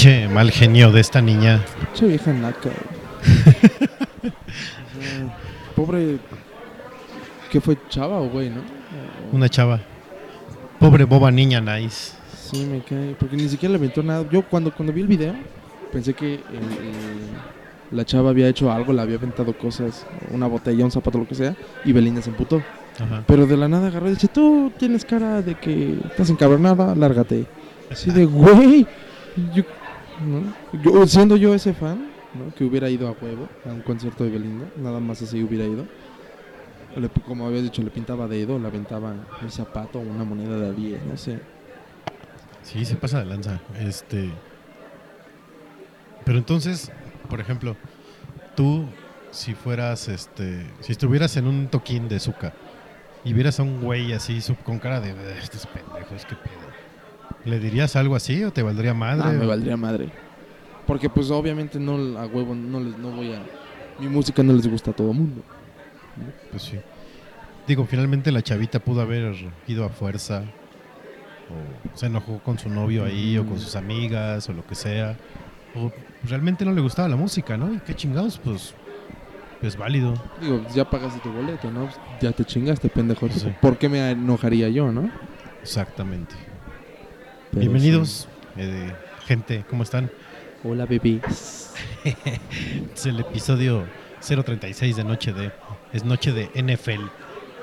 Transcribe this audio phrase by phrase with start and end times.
[0.00, 1.60] Pinche mal genio de esta niña.
[1.94, 2.70] Che vieja naca.
[5.76, 6.18] pobre.
[7.50, 8.62] ¿Qué fue chava o güey, no?
[9.32, 9.80] Una chava.
[10.78, 12.12] Pobre boba niña nice.
[12.34, 13.14] Sí, me cae.
[13.18, 14.24] Porque ni siquiera le aventó nada.
[14.30, 15.34] Yo cuando, cuando vi el video,
[15.92, 16.40] pensé que el-
[16.86, 21.26] el- la chava había hecho algo, le había aventado cosas, una botella, un zapato, lo
[21.26, 22.62] que sea, y Belinda se emputó.
[22.98, 23.24] Ajá.
[23.26, 27.44] Pero de la nada agarró y dice, tú tienes cara de que estás encabronada, lárgate.
[27.90, 28.86] Así de, güey.
[29.54, 29.62] Yo,
[30.82, 32.08] Yo- siendo yo ese fan,
[32.56, 35.86] que hubiera ido a huevo a un concierto de Belinda, nada más así hubiera ido.
[36.96, 40.68] Le- como había dicho, le pintaba dedo, le aventaba un zapato o una moneda de
[40.68, 41.40] a 10, no sé.
[42.62, 43.60] Sí, se pasa de lanza.
[43.78, 44.30] Este.
[46.24, 46.90] Pero entonces,
[47.28, 47.76] por ejemplo,
[48.54, 48.84] tú,
[49.30, 52.52] si fueras, este, si estuvieras en un toquín de Zuka
[53.24, 56.59] y vieras a un güey así con cara de "Eh, estos pendejos, qué pedo.
[57.44, 59.24] ¿Le dirías algo así o te valdría madre?
[59.26, 60.10] Ah, me valdría madre.
[60.86, 63.42] Porque pues obviamente no a huevo no les no voy a
[64.00, 65.42] mi música no les gusta a todo mundo.
[66.50, 66.78] Pues sí.
[67.66, 69.34] Digo, finalmente la chavita pudo haber
[69.68, 70.42] ido a fuerza.
[71.50, 75.16] O se enojó con su novio ahí, o con sus amigas, o lo que sea.
[75.74, 75.92] O
[76.24, 77.72] realmente no le gustaba la música, ¿no?
[77.74, 78.74] Y qué chingados, pues.
[79.62, 80.14] Es válido.
[80.40, 81.88] Digo, ya pagaste tu boleto, ¿no?
[82.20, 83.28] Ya te chingaste, pendejo.
[83.28, 83.52] Sí.
[83.60, 85.10] ¿Por qué me enojaría yo, no?
[85.60, 86.34] Exactamente.
[87.50, 88.92] Pero Bienvenidos, eh,
[89.26, 90.08] gente, ¿cómo están?
[90.62, 91.20] Hola, bebé.
[92.94, 93.86] Es el episodio
[94.20, 95.50] 036 de Noche de.
[95.92, 97.06] Es Noche de NFL.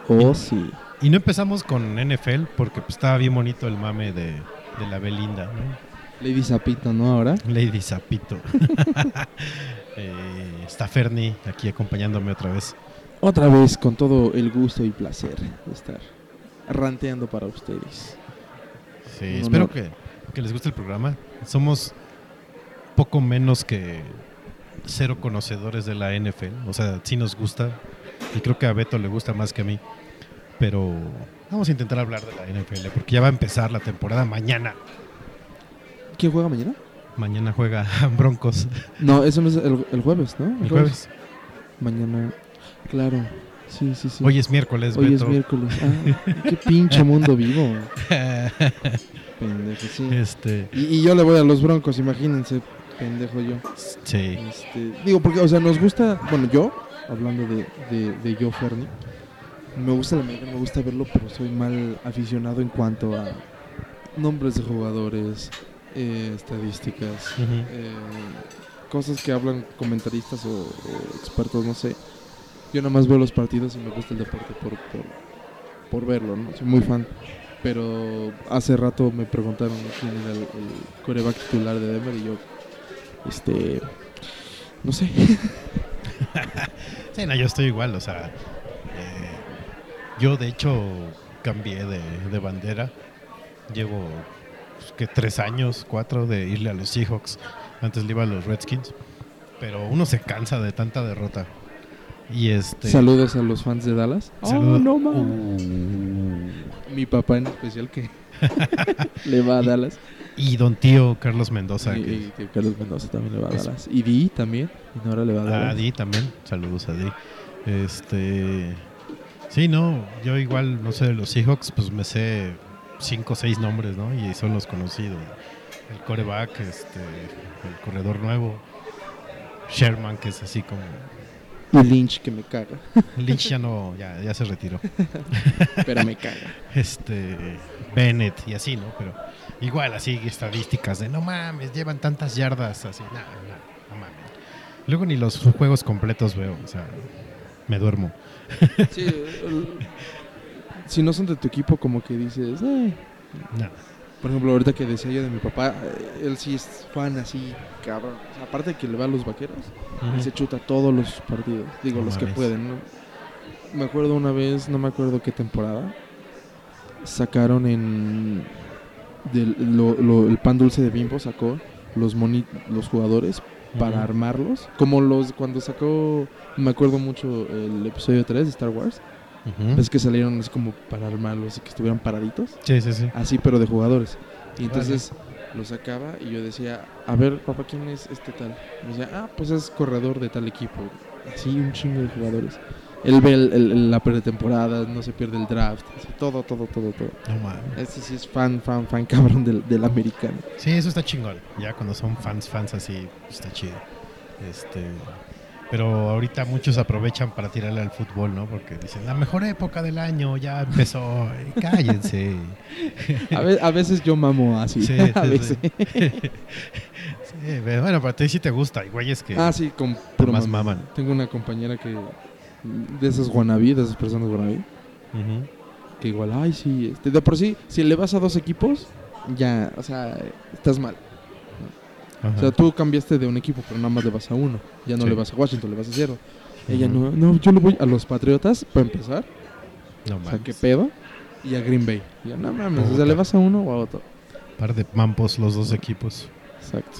[0.09, 0.71] Oh, sí.
[1.01, 4.99] Y no empezamos con NFL porque pues, estaba bien bonito el mame de, de la
[4.99, 5.77] Belinda, ¿no?
[6.19, 7.13] Lady Zapito, ¿no?
[7.13, 7.35] Ahora.
[7.47, 8.37] Lady Zapito.
[9.99, 12.75] Eh, está Ferni aquí acompañándome otra vez.
[13.19, 15.99] Otra vez con todo el gusto y placer de estar
[16.69, 18.15] ranteando para ustedes.
[19.19, 19.69] Sí, Un espero honor.
[19.73, 19.89] que,
[20.33, 21.15] que les guste el programa.
[21.45, 21.93] Somos
[22.95, 24.01] poco menos que
[24.85, 26.67] cero conocedores de la NFL.
[26.67, 27.71] O sea, sí nos gusta.
[28.35, 29.79] Y creo que a Beto le gusta más que a mí.
[30.59, 30.91] Pero
[31.51, 34.73] vamos a intentar hablar de la NFL porque ya va a empezar la temporada mañana.
[36.17, 36.73] ¿Quién juega mañana?
[37.15, 37.85] Mañana juega
[38.17, 38.67] Broncos
[38.99, 40.45] No, eso no es el, el jueves, ¿no?
[40.63, 41.09] el jueves.
[41.79, 42.31] Mañana.
[42.89, 43.23] Claro.
[43.69, 44.23] Sí, sí, sí.
[44.23, 45.73] Hoy es miércoles, Hoy es miércoles.
[45.81, 47.67] Ah, qué pinche mundo vivo.
[49.39, 50.07] Pendejo, sí.
[50.11, 52.61] este, Y, y yo le voy a los broncos, imagínense,
[52.97, 53.55] pendejo yo.
[54.03, 54.37] sí.
[54.49, 56.71] Este, digo, porque, o sea, nos gusta, bueno, yo,
[57.07, 58.87] hablando de, de, de yo, Fernie,
[59.77, 63.27] me gusta la americano, me gusta verlo, pero soy mal aficionado en cuanto a
[64.15, 65.51] nombres de jugadores,
[65.93, 67.91] eh, estadísticas, eh,
[68.89, 71.95] cosas que hablan comentaristas o, o expertos, no sé.
[72.73, 75.05] Yo nada más veo los partidos y me gusta el deporte por, por,
[75.89, 76.51] por verlo, ¿no?
[76.55, 77.07] Soy muy fan.
[77.63, 82.37] Pero hace rato me preguntaron quién era el, el coreback titular de Denver y yo,
[83.27, 83.81] este,
[84.83, 85.09] no sé.
[87.13, 88.31] Sí, no, yo estoy igual, o sea, eh,
[90.19, 90.83] yo de hecho
[91.41, 91.99] cambié de,
[92.29, 92.91] de bandera,
[93.73, 94.07] llevo
[94.77, 97.39] pues, que tres años, cuatro de irle a los Seahawks,
[97.81, 98.93] antes le iba a los Redskins,
[99.59, 101.47] pero uno se cansa de tanta derrota.
[102.33, 102.89] Y este.
[102.89, 104.31] Saludos a los fans de Dallas.
[104.41, 105.61] Oh, no mames.
[105.63, 106.93] Uh.
[106.95, 108.09] Mi papá en especial que
[109.25, 109.99] le va a Dallas.
[110.35, 111.97] Y don tío Carlos Mendoza.
[111.97, 113.87] y, que- y Carlos Mendoza también le va a Es- Dallas.
[113.91, 114.69] Y Di también.
[114.95, 115.77] Y Nora le va a A Dallas.
[115.77, 117.09] Di también, saludos a Di.
[117.65, 118.75] Este.
[119.49, 122.51] Sí, no, yo igual, no sé, de los Seahawks, pues me sé
[122.99, 124.13] cinco o seis nombres, ¿no?
[124.13, 125.17] Y son los conocidos.
[125.91, 128.59] El coreback, este, el corredor nuevo,
[129.69, 130.81] Sherman, que es así como.
[131.71, 132.77] Y Lynch que me caga.
[133.17, 134.79] Lynch ya no, ya, ya se retiró.
[135.85, 136.35] Pero me caga.
[136.73, 137.57] Este,
[137.95, 138.85] Bennett y así, ¿no?
[138.97, 139.13] Pero
[139.61, 143.19] igual, así estadísticas de no mames, llevan tantas yardas, así, no, no,
[143.89, 144.15] no mames.
[144.87, 146.85] Luego ni los juegos completos veo, o sea,
[147.67, 148.11] me duermo.
[148.91, 149.67] Sí, el-
[150.85, 152.93] si no son de tu equipo, como que dices, eh.
[153.59, 153.69] No.
[154.21, 155.75] Por ejemplo, ahorita que decía yo de mi papá,
[156.21, 157.53] él sí es fan así,
[157.85, 158.13] cabrón.
[158.31, 159.57] O sea, aparte de que le va a los vaqueros,
[160.15, 161.65] él se chuta todos los partidos.
[161.83, 162.75] Digo, los que pueden, ¿no?
[163.73, 165.93] Me acuerdo una vez, no me acuerdo qué temporada,
[167.03, 168.43] sacaron en.
[169.33, 171.59] del- lo- lo- el pan dulce de Bimbo sacó
[171.95, 173.41] los moni los jugadores
[173.77, 174.69] para armarlos.
[174.77, 179.01] Como los cuando sacó, me acuerdo mucho el episodio 3 de Star Wars.
[179.47, 179.75] Ujú.
[179.75, 182.51] Ves que salieron así como para armarlos y que estuvieran paraditos.
[182.63, 183.09] Sí, sí, sí.
[183.13, 184.17] Así, pero de jugadores.
[184.59, 185.11] Y entonces
[185.55, 188.55] lo sacaba y yo decía, a ver, papá, ¿quién es este tal?
[188.83, 190.81] Me decía, ah, pues es corredor de tal equipo.
[191.33, 192.59] Así, un chingo de jugadores.
[193.03, 195.85] Él ve el- el- la pretemporada, no se pierde el draft.
[195.97, 197.09] así, todo, todo, todo, todo.
[197.29, 197.77] No mames.
[197.77, 200.37] Este sí es fan, fan, fan cabrón del, del americano.
[200.57, 201.37] Sí, eso está chingón.
[201.59, 203.75] Ya cuando son fans, fans así, está chido.
[204.49, 204.81] Este,
[205.69, 208.45] pero ahorita muchos aprovechan para tirarle al fútbol, ¿no?
[208.45, 211.29] Porque dicen, la mejor época del año ya empezó.
[211.61, 212.35] Cállense.
[213.35, 214.81] A, ve- a veces yo mamo así.
[214.81, 215.57] Sí, a sí, veces.
[215.63, 218.85] Sí, bueno, para ti sí te gusta.
[218.85, 219.35] Y güeyes que...
[219.35, 220.81] Ah, sí, con puro más maman.
[220.95, 221.95] Tengo una compañera que.
[222.99, 224.29] De esas wannabe, de esas personas.
[224.29, 225.47] Ujú.
[226.01, 226.91] Que igual, ay, sí.
[226.93, 228.87] Este, de por sí, si le vas a dos equipos,
[229.35, 230.17] ya, o sea,
[230.53, 230.95] estás mal.
[232.21, 232.33] Ajá.
[232.35, 234.59] O sea, tú cambiaste de un equipo, pero nada más le vas a uno.
[234.85, 235.09] Ya no Sí.
[235.09, 236.17] le vas a Washington, le vas a cero.
[236.67, 236.95] Ella Ujú.
[236.99, 239.23] no, no, yo le voy a los Patriotas para empezar.
[240.09, 240.41] No O sea, mames.
[240.43, 240.89] qué pedo.
[241.43, 242.01] Y a Green Bay.
[242.25, 243.05] Ya no mames, o sea, Puta.
[243.05, 244.01] le vas a uno o a otro.
[244.57, 246.27] Par de mampos los dos equipos.
[246.59, 246.99] Exacto.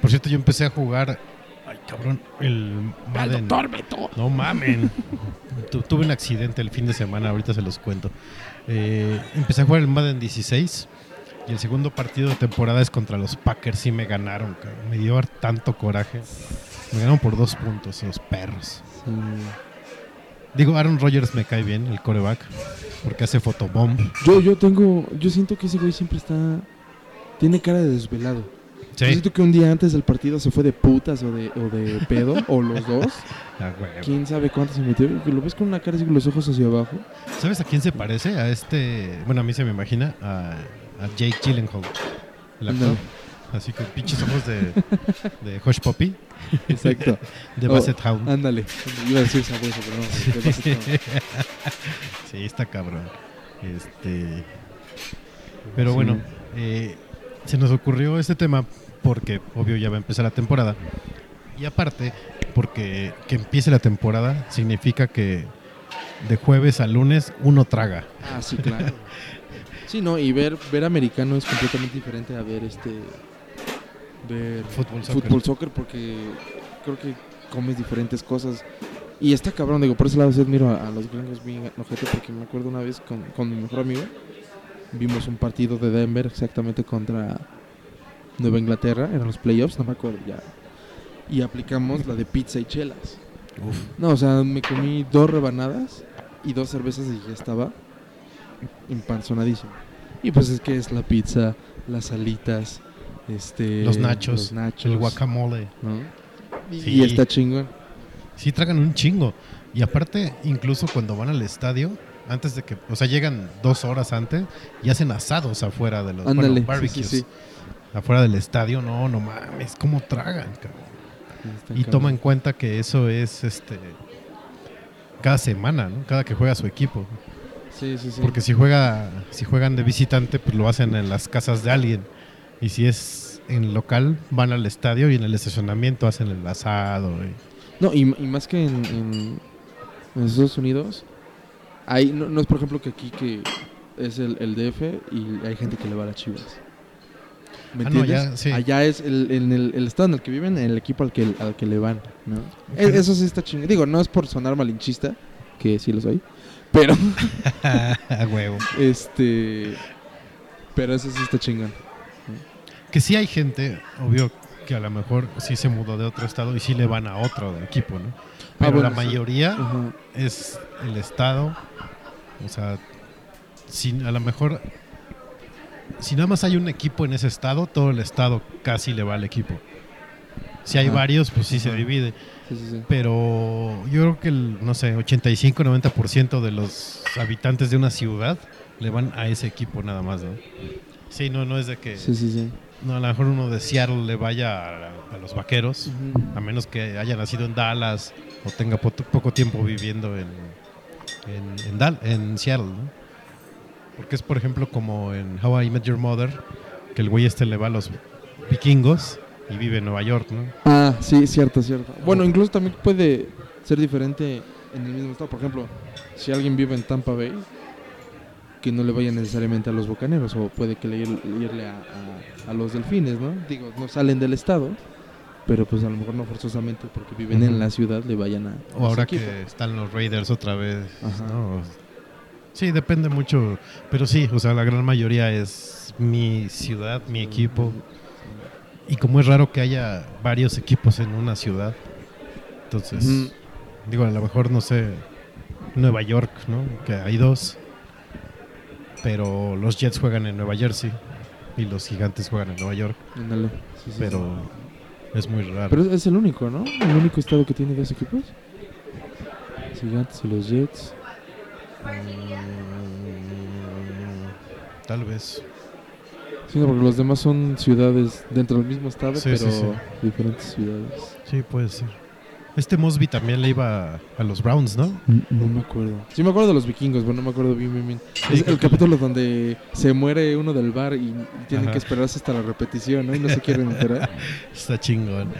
[0.00, 1.18] Por cierto, yo empecé a jugar...
[1.66, 2.20] Ay, cabrón.
[2.40, 3.48] El Madden.
[4.16, 4.90] No mamen.
[5.70, 8.10] Tu- tuve un accidente el fin de semana, ahorita se los cuento.
[8.66, 10.88] Eh, empecé a jugar el Madden 16
[11.48, 14.54] y el segundo partido de temporada es contra los Packers y me ganaron.
[14.54, 14.90] cabrón.
[14.90, 16.22] Me dio tanto coraje.
[16.92, 18.82] Me ganaron por dos puntos, los perros.
[19.04, 19.10] Sí.
[20.54, 22.38] Digo, Aaron Rodgers me cae bien, el coreback,
[23.02, 23.98] porque hace fotobomb.
[24.24, 26.60] Yo, yo tengo, yo siento que ese güey siempre está,
[27.40, 28.44] tiene cara de desvelado.
[28.96, 31.68] Yo siento que un día antes del partido se fue de putas o de, o
[31.68, 33.12] de pedo, o los dos.
[33.58, 33.72] Ah.
[34.04, 35.08] Quién sabe cuánto se metió.
[35.26, 36.96] Lo ves con una cara así con los ojos hacia abajo.
[37.40, 38.38] ¿Sabes a quién se parece?
[38.38, 40.54] A este, bueno, a mí se me imagina, a,
[41.00, 41.82] a Jake Gyllenhaal,
[42.60, 42.96] el actor.
[43.52, 44.72] Así con pinches ojos de,
[45.42, 46.12] de Hush Puppy,
[46.68, 47.16] Exacto.
[47.56, 48.28] de Oh, Basset Hound.
[48.28, 48.64] Ándale.
[49.08, 50.50] Iba a decir sabueso, pero no.
[50.50, 51.00] estar-
[52.32, 53.08] sí, está cabrón.
[53.62, 54.42] Este,
[55.76, 55.94] pero Sí.
[55.94, 56.18] bueno,
[56.56, 56.96] eh,
[57.44, 58.64] se nos ocurrió este tema
[59.02, 60.74] porque, obvio, ya va a empezar la temporada.
[61.56, 62.12] Y aparte,
[62.56, 65.44] porque que empiece la temporada significa que
[66.28, 68.04] de jueves a lunes uno traga.
[68.34, 68.86] Ah, sí, claro.
[69.94, 72.90] Sí, no, y ver, ver americano es completamente diferente a ver este.
[74.28, 75.22] Ver Fútbol, soccer.
[75.22, 76.16] fútbol, soccer, porque
[76.82, 77.14] creo que
[77.48, 78.64] comes diferentes cosas.
[79.20, 82.08] Y está cabrón, digo, por ese lado sí admiro a, a los gringos bien enojete,
[82.10, 84.02] porque me acuerdo una vez con, con mi mejor amigo,
[84.90, 87.38] vimos un partido de Denver exactamente contra
[88.38, 90.42] Nueva Inglaterra, eran los playoffs, no me acuerdo ya.
[91.30, 93.20] Y aplicamos la de pizza y chelas.
[93.64, 93.78] Uf.
[93.96, 96.02] No, o sea, me comí dos rebanadas
[96.42, 97.72] y dos cervezas y ya estaba
[98.88, 99.70] empanzonadísimo.
[100.22, 101.54] Y pues es que es la pizza,
[101.86, 102.80] las alitas,
[103.28, 105.68] este, los nachos, los nachos, el guacamole.
[105.82, 105.98] ¿no?
[106.74, 106.90] Y, Sí.
[106.92, 107.68] y está chingón.
[108.36, 109.34] Sí, tragan un chingo.
[109.74, 111.90] Y aparte, incluso cuando van al estadio,
[112.28, 114.44] antes de que, o sea, llegan dos horas antes
[114.82, 117.06] y hacen asados afuera de los Ándale, barbecues.
[117.06, 117.24] sí, sí.
[117.92, 120.84] Afuera del estadio, no, no mames, cómo tragan, cabrón.
[121.76, 123.78] Y toma en cuenta que eso es este
[125.20, 126.04] cada semana, ¿no?
[126.06, 127.06] Cada que juega su equipo.
[127.78, 128.20] Sí, sí, sí.
[128.20, 132.02] Porque si juega, si juegan de visitante, pues lo hacen en las casas de alguien.
[132.60, 137.10] Y si es en local, van al estadio y en el estacionamiento hacen el asado.
[137.24, 137.34] y-
[137.80, 139.40] No, y, y más que en, en-
[140.14, 141.04] en Estados Unidos,
[141.86, 143.42] hay, no, no es por ejemplo que aquí que
[143.98, 144.80] es el, el DF
[145.12, 146.42] y hay gente que le va a las chivas.
[147.76, 148.52] ¿Me Ah, no, allá, sí.
[148.52, 151.34] Allá es el, en el, el estado en el que viven, el equipo al que,
[151.40, 152.36] al que le van, ¿no?
[152.76, 152.96] E-.
[152.96, 153.66] Eso sí está chingón.
[153.66, 155.16] Digo, no es por sonar malinchista,
[155.58, 156.20] que sí lo soy,
[156.74, 156.94] pero
[157.62, 158.58] A huevo.
[158.78, 159.74] este...
[160.74, 161.72] Pero eso sí está chingón.
[162.90, 164.30] Que sí hay gente, obvio,
[164.66, 167.16] que a lo mejor sí se mudó de otro estado y sí le van a
[167.18, 168.12] otro equipo, ¿no?
[168.58, 168.96] Pero Ah, bueno, la sí.
[168.96, 169.56] mayoría
[170.14, 171.56] es el estado,
[172.44, 172.78] o sea,
[173.68, 174.60] si a lo mejor,
[176.00, 179.14] si nada más hay un equipo en ese estado, todo el estado casi le va
[179.14, 179.58] al equipo.
[180.64, 182.14] Si hay varios, pues sí se divide.
[182.48, 182.82] Sí, sí, sí.
[182.88, 188.38] Pero yo creo que el, no sé, 85-90% de los habitantes de una ciudad
[188.80, 190.30] le van a ese equipo nada más, ¿no?
[191.08, 191.96] Sí, no, no es de que...
[191.96, 192.50] Sí, sí, sí.
[192.84, 195.90] No, a lo mejor uno de Seattle le vaya a, a los vaqueros,
[196.34, 198.12] a menos que haya nacido en Dallas
[198.44, 200.26] o tenga po- poco tiempo viviendo en,
[201.26, 202.90] en, en, Dal- en Seattle, ¿no?
[203.96, 206.30] Porque es, por ejemplo, como en How I Met Your Mother,
[206.94, 207.90] que el güey este le va a los
[208.50, 209.18] vikingos
[209.50, 210.44] y vive en Nueva York, ¿no?
[210.64, 211.92] Ah, sí, cierto, cierto.
[212.04, 213.28] Bueno, incluso también puede
[213.64, 214.42] ser diferente
[214.74, 215.28] en el mismo estado.
[215.30, 215.66] Por ejemplo,
[216.16, 217.32] si alguien vive en Tampa Bay,
[218.60, 221.74] que no le vaya necesariamente a los bucaneros, o puede que le ir- irle a,
[222.46, 223.34] a- a los delfines, ¿no?
[223.48, 224.70] Digo, no salen del estado,
[225.46, 228.50] pero pues a lo mejor no forzosamente porque viven en la ciudad le vayan a.
[228.52, 229.22] a O ahora equipo.
[229.22, 231.26] que están los Raiders otra vez, Ajá.
[231.26, 231.60] ¿no?
[232.54, 233.58] Sí, depende mucho,
[233.90, 237.72] pero sí, o sea, la gran mayoría es mi ciudad, mi equipo.
[238.88, 241.74] Y como es raro que haya varios equipos en una ciudad,
[242.64, 243.32] entonces,
[243.86, 244.90] digo, a lo mejor, no sé,
[245.74, 246.64] Nueva York, ¿no?
[246.84, 247.56] Que hay dos,
[249.02, 250.92] pero los Jets juegan en Nueva Jersey
[251.56, 253.48] y los Gigantes juegan en Nueva York, Ándale.
[253.84, 255.18] Sí, sí, pero sí.
[255.18, 255.70] es muy raro.
[255.70, 256.64] Pero es el único, ¿no?
[256.64, 258.22] El único estado que tiene dos equipos.
[259.70, 260.94] Los Gigantes y los Jets.
[264.86, 265.42] Tal vez.
[266.54, 269.66] Sí, porque los demás son ciudades dentro del mismo estado, Sí, pero sí, sí.
[270.02, 271.16] diferentes ciudades.
[271.24, 271.88] Sí, puede ser.
[272.56, 274.86] Este Mosby también le iba a, a los Browns, ¿no?
[275.30, 275.94] No me acuerdo.
[276.12, 278.00] Sí me acuerdo de los vikingos, pero no me acuerdo bien, bien, bien.
[278.30, 281.72] Es el capítulo donde se muere uno del bar y, y tienen Ajá.
[281.72, 283.14] que esperarse hasta la repetición, ¿no?
[283.16, 284.08] Y no se quieren enterar.
[284.54, 285.30] Está chingón.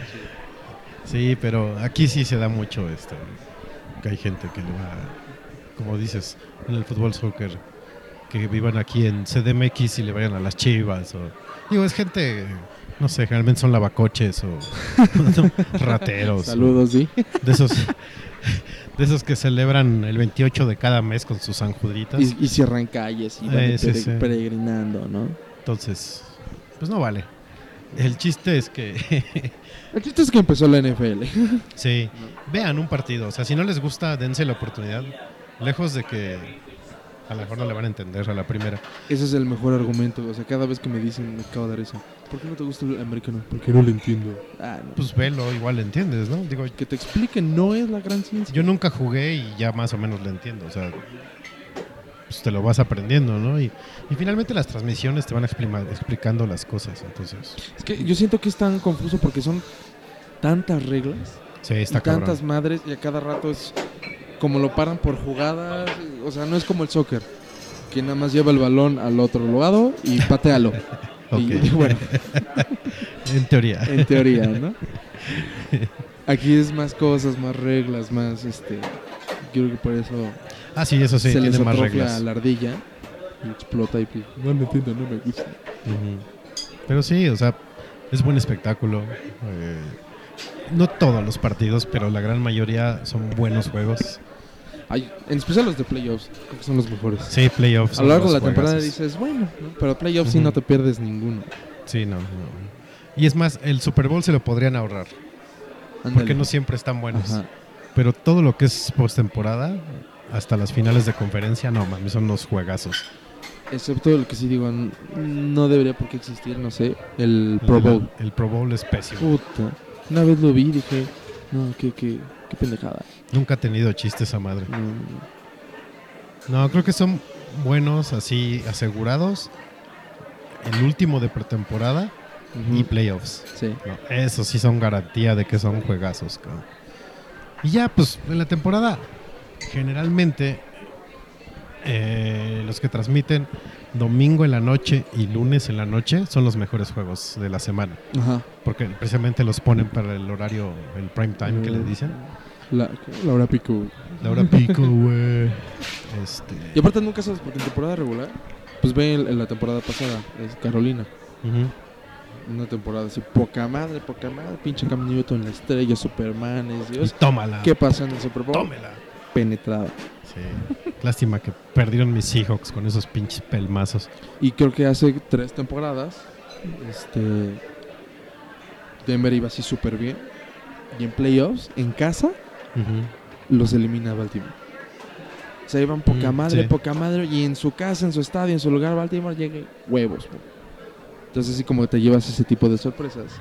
[1.05, 3.15] Sí, pero aquí sí se da mucho esto.
[4.03, 4.91] Que hay gente que le va,
[5.77, 7.57] como dices, en el fútbol soccer,
[8.39, 11.15] que vivan aquí en CDMX y le vayan a las chivas.
[11.15, 11.19] O,
[11.69, 12.45] digo, es gente,
[12.99, 14.59] no sé, generalmente son lavacoches o
[15.79, 16.45] rateros.
[16.47, 17.07] Saludos, sí.
[17.41, 17.71] De esos,
[18.97, 22.19] de esos que celebran el 28 de cada mes con sus sanjuditas.
[22.21, 24.11] Y, y cierran calles y van Eh, sí, pere- sí.
[24.19, 25.29] peregrinando, ¿no?
[25.59, 26.23] Entonces,
[26.79, 27.23] pues no vale.
[27.97, 28.93] El chiste es que
[29.93, 31.23] El chiste es que empezó la NFL.
[31.75, 32.09] Sí,
[32.51, 33.29] vean un partido.
[33.29, 35.03] O sea, si no les gusta, dense la oportunidad.
[35.61, 36.37] Lejos de que
[37.29, 38.79] a lo mejor no le van a entender a la primera.
[39.09, 40.25] Ese es el mejor argumento.
[40.27, 42.01] O sea, cada vez que me dicen, me acabo de dar eso.
[42.29, 43.43] ¿Por qué no te gusta el americano?
[43.49, 44.39] Porque no lo entiendo.
[44.59, 44.93] Ah, no.
[44.95, 46.37] Pues velo, igual le entiendes, ¿no?
[46.37, 48.53] Digo, que te expliquen no es la gran ciencia.
[48.53, 50.65] yo nunca jugué y ya más o menos le entiendo.
[50.65, 50.91] O sea,
[52.27, 53.59] pues te lo vas aprendiendo, ¿no?
[53.61, 53.71] Y,
[54.09, 57.03] y finalmente las transmisiones te van explima- explicando las cosas.
[57.03, 59.61] Entonces, Es que yo siento que es tan confuso porque son
[60.41, 62.47] tantas reglas sí, y está tantas cabrón.
[62.47, 63.73] madres y a cada rato es
[64.45, 65.89] como lo paran por jugadas.
[66.23, 67.23] O sea, no es como el soccer,
[67.91, 70.71] que nada más lleva el balón al otro lado y patealo.
[71.31, 71.71] Y Ok.
[71.73, 71.97] bueno,
[73.33, 73.81] En teoría.
[73.87, 74.75] en teoría, ¿no?
[76.27, 78.77] Aquí es más cosas, más reglas, más este.
[79.51, 80.13] Creo que por eso
[80.75, 82.21] Ah, sí, eso sí, se les tiene más atrofia reglas.
[82.21, 82.73] la ardilla
[83.43, 84.07] y explota y
[84.43, 85.45] no lo entiendo, no me gusta.
[86.87, 87.55] Pero sí, o sea,
[88.11, 88.99] es buen espectáculo.
[89.01, 89.79] eh,
[90.73, 94.19] no todos los partidos, pero la gran mayoría son buenos juegos.
[94.87, 97.21] Ay, en especial los de playoffs, creo que son los mejores.
[97.27, 97.99] Sí, playoffs.
[97.99, 99.69] A lo largo de la temporada dices, bueno, ¿no?
[99.79, 100.45] pero playoffs sí Ujú.
[100.45, 101.43] no te pierdes ninguno.
[101.85, 102.25] Sí, no, no.
[103.15, 105.07] Y es más, el Super Bowl se lo podrían ahorrar,
[106.13, 107.31] porque no siempre están buenos.
[107.31, 107.45] Ajá.
[107.95, 109.75] Pero todo lo que es postemporada,
[110.31, 113.05] hasta las finales de conferencia, no, mami, son los juegazos.
[113.71, 114.71] Excepto el que sí digo,
[115.15, 118.09] no debería por qué existir, no sé, el Pro El Bowl.
[118.19, 119.21] El Pro Bowl es pésimo.
[119.21, 119.71] Puta.
[120.11, 121.05] Una vez lo vi y dije,
[121.51, 122.99] no, qué, qué, qué pendejada.
[123.31, 124.65] Nunca ha tenido chiste esa madre.
[126.47, 127.19] No, creo que son
[127.63, 129.49] buenos, así asegurados.
[130.71, 132.11] El último de pretemporada
[132.71, 133.43] y playoffs.
[133.55, 133.75] Sí.
[133.85, 136.37] No, eso sí son garantía de que son juegazos.
[136.37, 136.63] cabrón.
[137.63, 138.97] Y ya, pues en la temporada,
[139.71, 140.59] generalmente
[141.83, 143.47] eh, los que transmiten
[143.93, 147.59] domingo en la noche y lunes en la noche son los mejores juegos de la
[147.59, 147.95] semana.
[148.19, 148.41] Ajá.
[148.63, 152.11] Porque precisamente los ponen para el horario, el prime time que le dicen.
[152.71, 152.89] La,
[153.25, 153.83] la hora pico.
[154.23, 155.49] La hora pico, güey.
[156.23, 158.29] Este, Y aparte nunca sabes, porque en temporada regular,
[158.81, 161.05] pues ve en la temporada pasada, es Carolina.
[162.49, 164.57] Una temporada así, poca madre, poca madre.
[164.63, 167.13] Pinche Cam Newton, la estrella, Superman, es Y Dios.
[167.19, 167.61] tómala.
[167.63, 168.53] ¿Qué pasó en el Super Bowl?
[168.53, 168.91] Tómela.
[169.33, 169.87] Penetrada.
[170.23, 170.91] Sí.
[171.03, 174.09] Lástima que perdieron mis Seahawks con esos pinches pelmazos.
[174.41, 176.21] Y creo que hace tres temporadas,
[176.89, 177.59] este,
[179.07, 180.17] Denver iba así súper bien.
[180.99, 182.31] Y en playoffs, en casa,
[183.49, 184.51] los elimina Baltimore.
[185.65, 186.67] O sea, iban poca Mm, madre, sí.
[186.67, 187.25] poca madre.
[187.25, 190.27] Y en su casa, en su estadio, en su lugar, Baltimore llega huevos.
[190.27, 190.39] güey.
[191.27, 193.31] Entonces, así como te llevas ese tipo de sorpresas,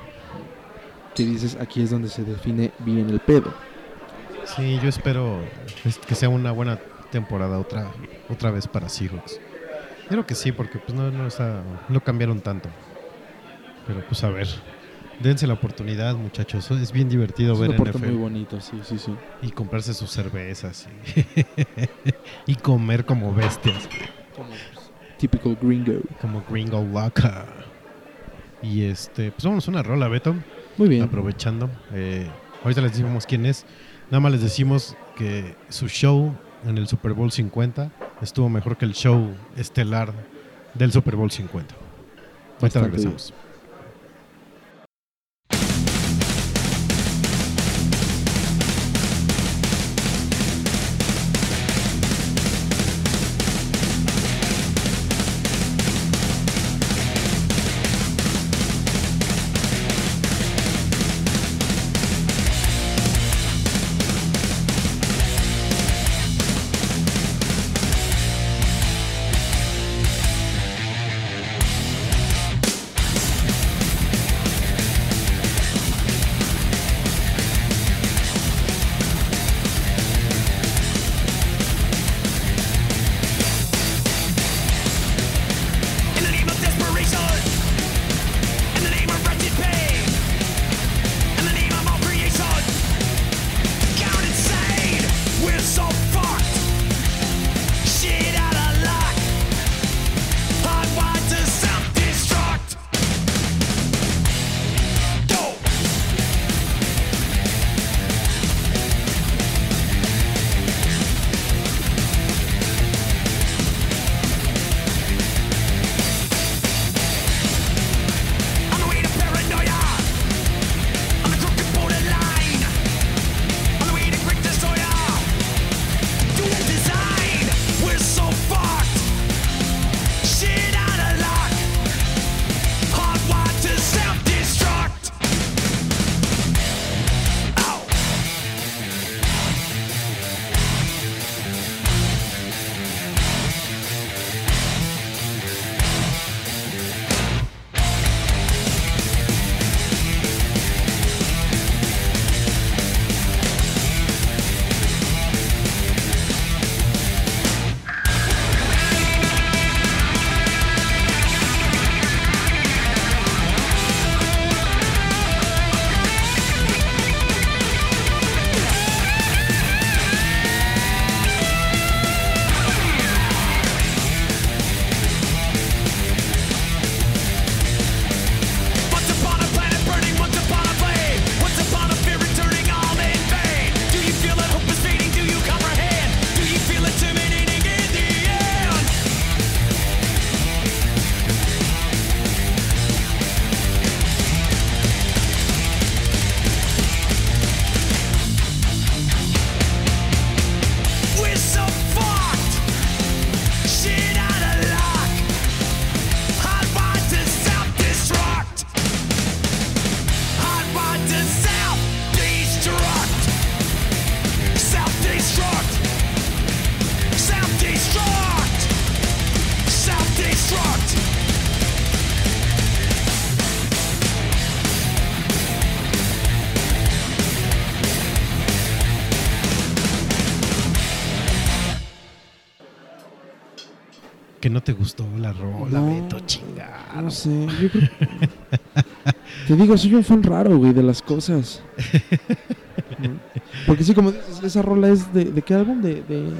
[1.14, 3.52] que dices, aquí es donde se define bien el pedo.
[4.56, 5.40] Sí, yo espero
[5.84, 6.78] es- que sea una buena
[7.12, 7.92] temporada otra,
[8.28, 9.38] otra vez para Seahawks.
[10.08, 12.68] Creo que sí, porque pues no, no, está- no cambiaron tanto.
[13.86, 14.48] Pero pues a ver,
[15.20, 16.70] dense la oportunidad, muchachos.
[16.70, 19.12] Es bien divertido Es un ver deporte NFL muy bonito, sí, sí, sí.
[19.42, 20.86] y comprarse sus cervezas
[22.46, 23.88] y, y comer como bestias,
[24.36, 24.50] Como
[25.18, 26.00] typical gringo.
[26.20, 27.46] como Gringo Loca.
[28.62, 30.34] Y este, pues vamos a una rola, Beto.
[30.78, 31.02] Muy bien.
[31.02, 31.70] aprovechando.
[31.92, 32.28] eh,
[32.62, 33.64] ahorita les decimos quién es.
[34.10, 36.34] Nada más les decimos que su show
[36.66, 37.90] en el Super Bowl 50
[38.22, 40.12] estuvo mejor que el show estelar
[40.74, 41.74] del Super Bowl 50.
[42.60, 43.32] Ahorita regresamos.
[239.56, 241.62] Te digo, soy un fan raro, güey, de las cosas.
[242.98, 243.10] ¿No?
[243.66, 245.80] Porque sí, como dices, esa rola es de, ¿de qué álbum?
[245.80, 246.32] De, de...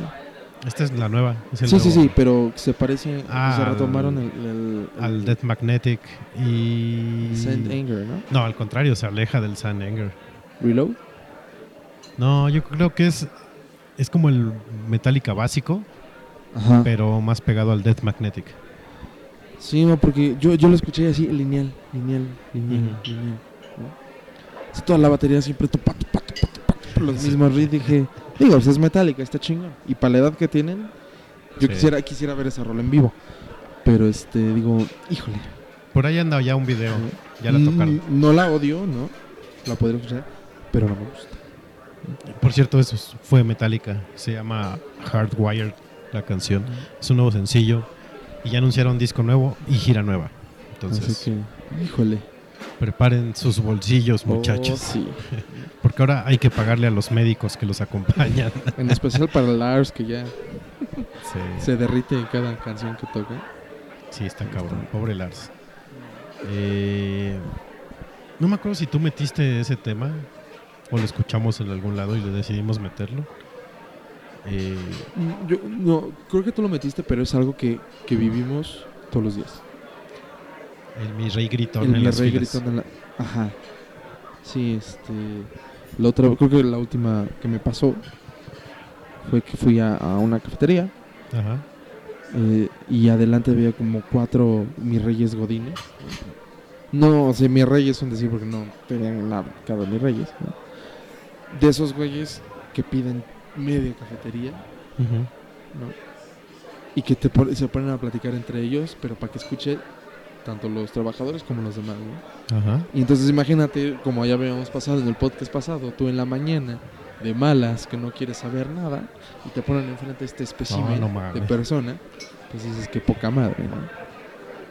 [0.67, 1.37] Esta es la nueva.
[1.53, 4.25] es el Sí, sí, nuevo- sí, pero se parece, Ah, se retomaron el...
[4.25, 6.01] el, el- Al Death Magnetic
[6.39, 7.31] y...
[7.35, 8.23] Send Anger, ¿no?
[8.31, 10.11] No, al contrario, se aleja del Sand Anger.
[10.61, 10.91] Reload.
[12.17, 13.27] No, yo creo que es,
[13.99, 14.53] es como el
[14.89, 15.83] Metallica básico,
[16.55, 16.81] Ajá.
[16.83, 18.47] pero más pegado al Death Magnetic.
[19.65, 23.39] Sí, no, porque yo, yo lo escuché así, lineal, lineal, lineal, lineal.
[23.79, 23.89] ¿no?
[24.71, 25.95] Así toda la batería siempre tupa,
[27.01, 27.29] los Sí.
[27.29, 27.71] mismos riffs.
[27.73, 28.07] Dije,
[28.39, 29.73] digo, pues es metálica, está chingón.
[29.89, 30.89] Y para la edad que tienen,
[31.59, 31.69] yo Sí.
[31.69, 33.13] quisiera, quisiera ver esa rola en vivo.
[33.85, 35.39] Pero este, digo, híjole.
[35.95, 36.93] Por ahí anda ya un video.
[37.43, 38.03] Ya la tocaron.
[38.11, 39.09] No la odio, ¿no?
[39.67, 40.27] La podría escuchar,
[40.73, 41.29] pero no me gusta.
[42.41, 44.03] Por cierto, eso es- fue Metallica.
[44.15, 44.79] Se llama
[45.11, 45.73] Hardwired
[46.13, 46.65] la canción.
[47.01, 47.87] Es un nuevo sencillo.
[48.45, 50.31] Y ya anunciaron disco nuevo y gira nueva.
[50.75, 52.19] Entonces, Así que, híjole.
[52.79, 54.79] preparen sus bolsillos, Oh, muchachos.
[54.81, 55.07] sí.
[55.83, 58.51] Porque ahora hay que pagarle a los médicos que los acompañan.
[58.79, 63.35] En especial para Lars, que ya Sí, se derrite en cada canción que toca.
[64.11, 64.87] sí, está cabrón.
[64.93, 65.51] Pobre Lars.
[66.51, 67.39] Eh,
[68.39, 70.13] no me acuerdo si tú metiste ese tema
[70.91, 73.27] o lo escuchamos en algún lado y le decidimos meterlo.
[74.47, 74.77] Eh,
[75.49, 79.37] Yo no, creo que tú lo metiste, pero es algo que, que vivimos todos los
[79.37, 79.63] días.
[81.01, 82.53] el mi rey gritón El en mi las rey filas.
[82.53, 82.85] gritando en la-
[83.25, 83.51] Ajá.
[84.43, 85.13] Sí, este.
[85.99, 87.95] La otra, creo que la última que me pasó
[89.31, 90.91] fue que fui a, a una cafetería
[91.33, 91.59] Ajá.
[92.35, 95.79] eh, y adelante había como cuatro mis reyes godines.
[96.93, 100.29] No, o sea, mis reyes son decir porque no tenían nada cada mis reyes.
[100.41, 100.53] ¿no?
[101.61, 102.43] De esos güeyes
[102.75, 103.23] que piden
[103.57, 104.53] media cafetería.
[104.99, 105.93] ¿no?
[106.95, 109.79] Y que te se ponen a platicar entre ellos, pero para que escuche
[110.45, 112.57] tanto los trabajadores como los demás, ¿no?
[112.57, 112.85] Ajá.
[112.93, 116.79] Y entonces imagínate, como ya habíamos pasado en el podcast pasado, tú en la mañana
[117.23, 119.03] de malas, que no quieres saber nada,
[119.47, 121.35] y te ponen enfrente este espécimen No, no mames.
[121.35, 121.97] de persona,
[122.51, 123.77] pues dices que poca madre, ¿no?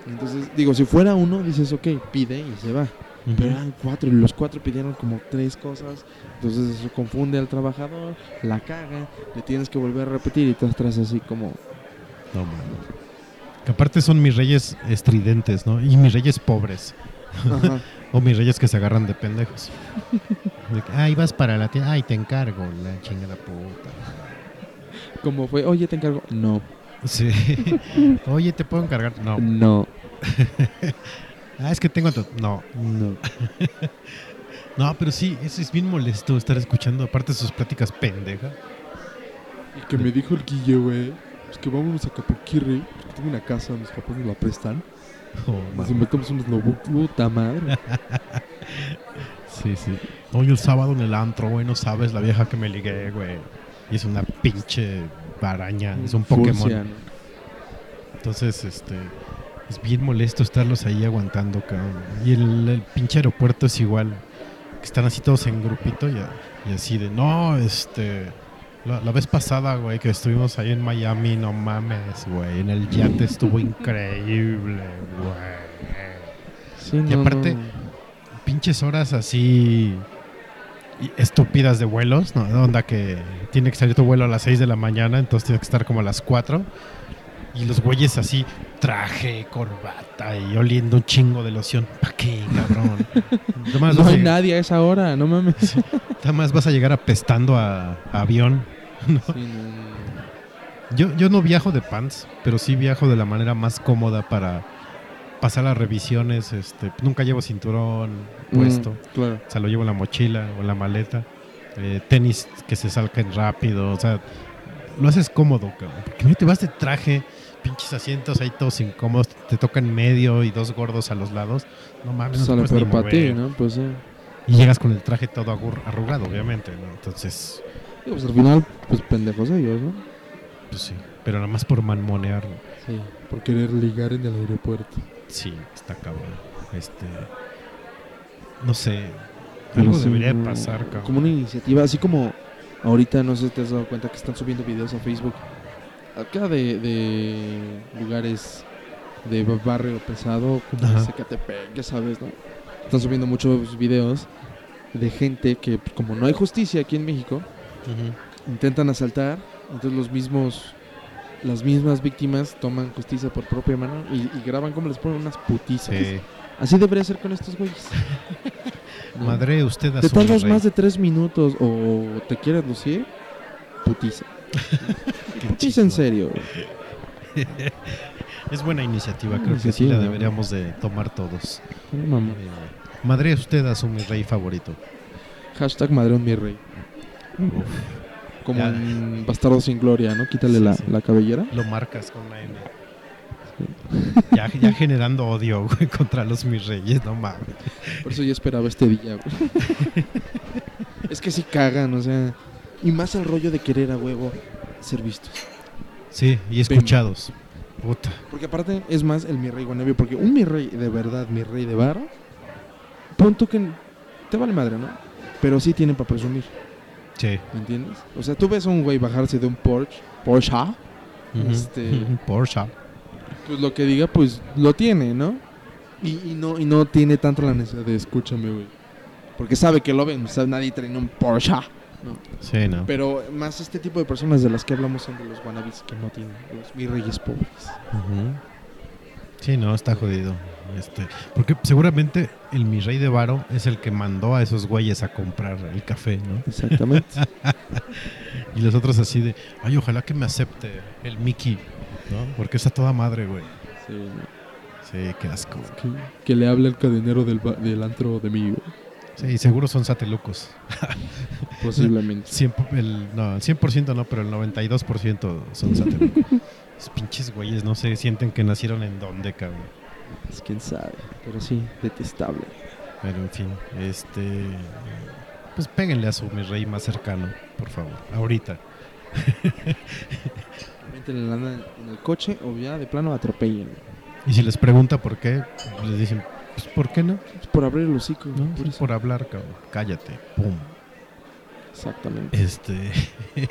[0.05, 2.87] Entonces, digo, si fuera uno, dices, ok, pide y se va.
[3.25, 6.05] Pero eran cuatro y los cuatro pidieron como tres cosas.
[6.35, 10.65] Entonces eso confunde al trabajador, la caga, le tienes que volver a repetir y tú
[10.65, 11.53] estás así como...
[12.33, 12.59] No mames.
[13.65, 15.81] Que aparte son mis reyes estridentes, ¿no?
[15.81, 16.93] Y mis reyes pobres.
[17.45, 17.79] Ajá.
[18.15, 19.71] O mis reyes que se agarran de pendejos.
[20.93, 21.93] Ay, vas para la tienda.
[21.93, 22.63] Ay, te encargo.
[22.83, 23.89] La chingada puta.
[25.23, 26.21] Como fue, oye, te encargo.
[26.29, 26.61] No,
[27.05, 27.29] Sí.
[28.27, 29.13] Oye, ¿te puedo encargar?
[29.23, 29.37] No.
[29.37, 29.87] no,
[31.59, 32.09] Ah, es que tengo...
[32.41, 32.63] No.
[32.75, 33.17] no.
[34.75, 37.03] No, pero sí, eso es bien molesto estar escuchando.
[37.03, 38.53] Aparte sus pláticas pendejas.
[39.77, 41.13] Y que me dijo el Guille, güey,
[41.49, 44.81] es que vámonos a Capoquirri, porque tengo una casa, mis papás me la prestan.
[45.47, 46.45] Oh, Nos inventamos unos
[46.85, 47.75] puta madre.
[49.49, 49.97] Sí, sí.
[50.31, 53.37] Hoy el sábado en el antro, güey, no sabes la vieja que me ligué, güey.
[53.89, 55.01] Y es una pinche
[55.41, 56.55] araña, es un Pokémon.
[56.55, 56.89] Furcia, ¿no?
[58.13, 58.95] Entonces, este,
[59.73, 61.93] es bien molesto estarlos ahí aguantando, cabrón.
[62.25, 64.13] Y el, el pinche aeropuerto es igual,
[64.79, 66.17] que están así todos en grupito y,
[66.73, 68.25] así de, no, este,
[68.85, 72.89] la, la vez pasada, güey, que estuvimos ahí en Miami, no mames, güey, en el
[72.89, 74.83] yate estuvo increíble,
[75.19, 75.63] güey.
[76.79, 77.83] Sí, Y aparte- no.
[78.45, 79.95] Pinches horas así
[81.17, 82.43] estúpidas de vuelos, ¿no?
[82.63, 83.17] Onda que
[83.51, 85.85] tiene que salir tu vuelo a las 6 de la mañana, entonces tiene que estar
[85.85, 86.61] como a las 4.
[87.55, 88.45] Y los güeyes así,
[88.79, 91.87] traje, corbata y oliendo un chingo de loción.
[92.01, 93.05] ¿Para qué, cabrón?
[93.79, 95.75] No hay llegar- nadie a esa hora, no mames.
[96.19, 98.63] nada más vas a llegar apestando a, a avión.
[99.07, 99.93] Sí, no.
[100.95, 104.63] Yo, yo no viajo de pants, pero sí viajo de la manera más cómoda para
[105.41, 106.53] pasar las revisiones.
[106.53, 108.11] Este, nunca llevo cinturón
[108.51, 108.91] puesto.
[108.91, 109.39] Mm, claro.
[109.47, 111.23] O sea, lo llevo en la mochila o en la maleta.
[111.77, 113.91] Eh, tenis que se salquen rápido.
[113.91, 114.19] O sea,
[115.01, 116.03] lo haces cómodo, cabrón.
[116.05, 117.23] Porque no te vas de traje,
[117.63, 119.29] pinches asientos ahí todos incómodos.
[119.49, 121.65] Te tocan medio y dos gordos a los lados.
[122.03, 123.33] No mames, no te Sale puedes ni peor para ti.
[123.33, 123.47] ¿no?
[123.57, 123.81] Pues sí.
[124.47, 125.51] Y llegas con el traje todo
[125.85, 126.91] arrugado, obviamente, ¿no?
[126.91, 127.63] Entonces,
[128.05, 129.93] pues al final, pues pendejos ellos, ¿no?
[130.69, 130.93] pues sí.
[131.23, 132.43] Pero nada más por manmonear.
[132.43, 132.55] ¿no?
[132.85, 132.99] Sí.
[133.29, 134.97] Por querer ligar en el aeropuerto.
[135.27, 136.33] Sí, está cabrón.
[136.73, 137.05] Este.
[138.65, 139.05] No sé.
[139.75, 141.03] Algo sí, debería no, pasar, cabrón.
[141.03, 142.33] Como una iniciativa, así como
[142.83, 145.33] ahorita no sé si te has dado cuenta que están subiendo videos a Facebook.
[146.15, 148.63] Acá de, de lugares
[149.29, 150.99] de ba- barrio pesado, como Ajá.
[151.05, 152.27] Zacatepec, ya sabes, ¿no?
[152.85, 154.27] Están subiendo muchos videos
[154.93, 157.41] de gente que, pues, como no hay justicia aquí en México,
[158.47, 159.39] intentan asaltar,
[159.71, 160.73] entonces los mismos,
[161.43, 165.37] las mismas víctimas toman justicia por propia mano y, y graban como les ponen unas
[165.37, 165.95] putizas.
[165.95, 166.19] Sí.
[166.59, 167.87] Así debería ser con estos güeyes.
[169.19, 169.25] ¿No?
[169.25, 173.05] Madre, usted Te asume, tardas más de tres minutos o te quieres lucir,
[173.85, 174.25] putiza.
[175.47, 176.31] Putiza en serio.
[178.51, 181.61] Es buena iniciativa, creo que sí la deberíamos de tomar todos.
[181.91, 182.31] Mamá.
[182.33, 182.47] Eh,
[183.03, 184.73] Madre, usted a su mi rey favorito.
[185.57, 186.57] Hashtag madreón mi rey.
[188.43, 188.67] Como Ya.
[188.69, 190.27] en Bastardo sin Gloria, ¿no?
[190.27, 190.83] Quítale Sí, la, sí.
[190.87, 191.45] la cabellera.
[191.53, 192.53] Lo marcas con una N.
[194.35, 197.39] Ya, ya generando odio, güey, contra los mis reyes, no mames.
[198.03, 199.51] Por eso yo esperaba este día, güey.
[201.09, 202.33] es que sí cagan, o sea.
[202.83, 204.31] Y más el rollo de querer a huevo
[204.81, 205.31] ser vistos.
[206.09, 207.31] Sí, y escuchados.
[207.81, 208.11] Puta.
[208.29, 209.95] Porque aparte es más el mi rey Guanabio.
[209.95, 212.05] Porque un mi rey de verdad, mi rey de varo,
[213.17, 213.67] punto que
[214.29, 214.87] te vale madre, ¿no?
[215.41, 216.43] Pero sí tienen para presumir,
[217.17, 217.37] Sí.
[217.53, 217.97] ¿me entiendes?
[218.17, 221.51] O sea, tú ves a un güey bajarse de un Porsche, Porsche, Ujú.
[221.51, 221.91] Este-
[222.25, 222.61] Porsche.
[223.47, 225.35] pues lo que diga, pues lo tiene, ¿no?
[226.01, 228.65] Y, y no y no tiene tanto la necesidad de escúchame, güey.
[229.37, 231.53] Porque sabe que lo ven, o sea, nadie trae un Porsche.
[232.03, 232.17] ¿No?
[232.39, 232.85] Sí, no.
[232.85, 235.95] Pero más este tipo de personas de las que hablamos son de los wannabes que
[235.95, 237.47] no tienen, los mi reyes pobres.
[237.93, 238.33] Ujú.
[239.39, 240.33] Sí, no, está jodido.
[240.77, 245.03] Este, porque seguramente el mi rey de varo es el que mandó a esos güeyes
[245.03, 246.41] a comprar el café, ¿no?
[246.47, 247.07] Exactamente.
[248.55, 250.69] Y los otros así de, ay, ojalá que me acepte
[251.03, 251.55] el Mickey,
[252.11, 252.35] ¿no?
[252.37, 253.43] Porque está toda madre, güey.
[253.87, 253.97] Sí,
[254.91, 255.59] Sí, qué asco.
[255.81, 255.89] que,
[256.23, 258.61] que le hable el cadenero del, ba- del antro de mí, güey.
[259.15, 260.51] Sí, seguro son satelucos.
[261.63, 262.29] Posiblemente.
[262.29, 265.71] 100, el, no, el 100% no, pero el 92% son.
[266.75, 269.61] Los pinches güeyes no se sienten que nacieron en dónde, cabrón.
[270.29, 270.93] Es quién sabe,
[271.25, 272.43] pero sí, detestable.
[273.01, 273.47] Pero en fin,
[273.79, 274.43] este.
[275.55, 277.93] Pues péguenle a su mi rey más cercano, por favor.
[278.13, 278.57] Ahorita.
[281.07, 283.69] Lana en el coche o ya de plano atropellen.
[284.25, 285.43] Y si les pregunta por qué,
[285.83, 286.23] les dicen,
[286.55, 287.19] pues ¿por qué no?
[287.51, 288.55] Por abrir el hocico, ¿No?
[288.55, 289.51] por por hablar, cabrón.
[289.71, 290.17] Cállate.
[290.35, 290.55] Pum.
[291.73, 292.41] Exactamente.
[292.41, 292.91] Este.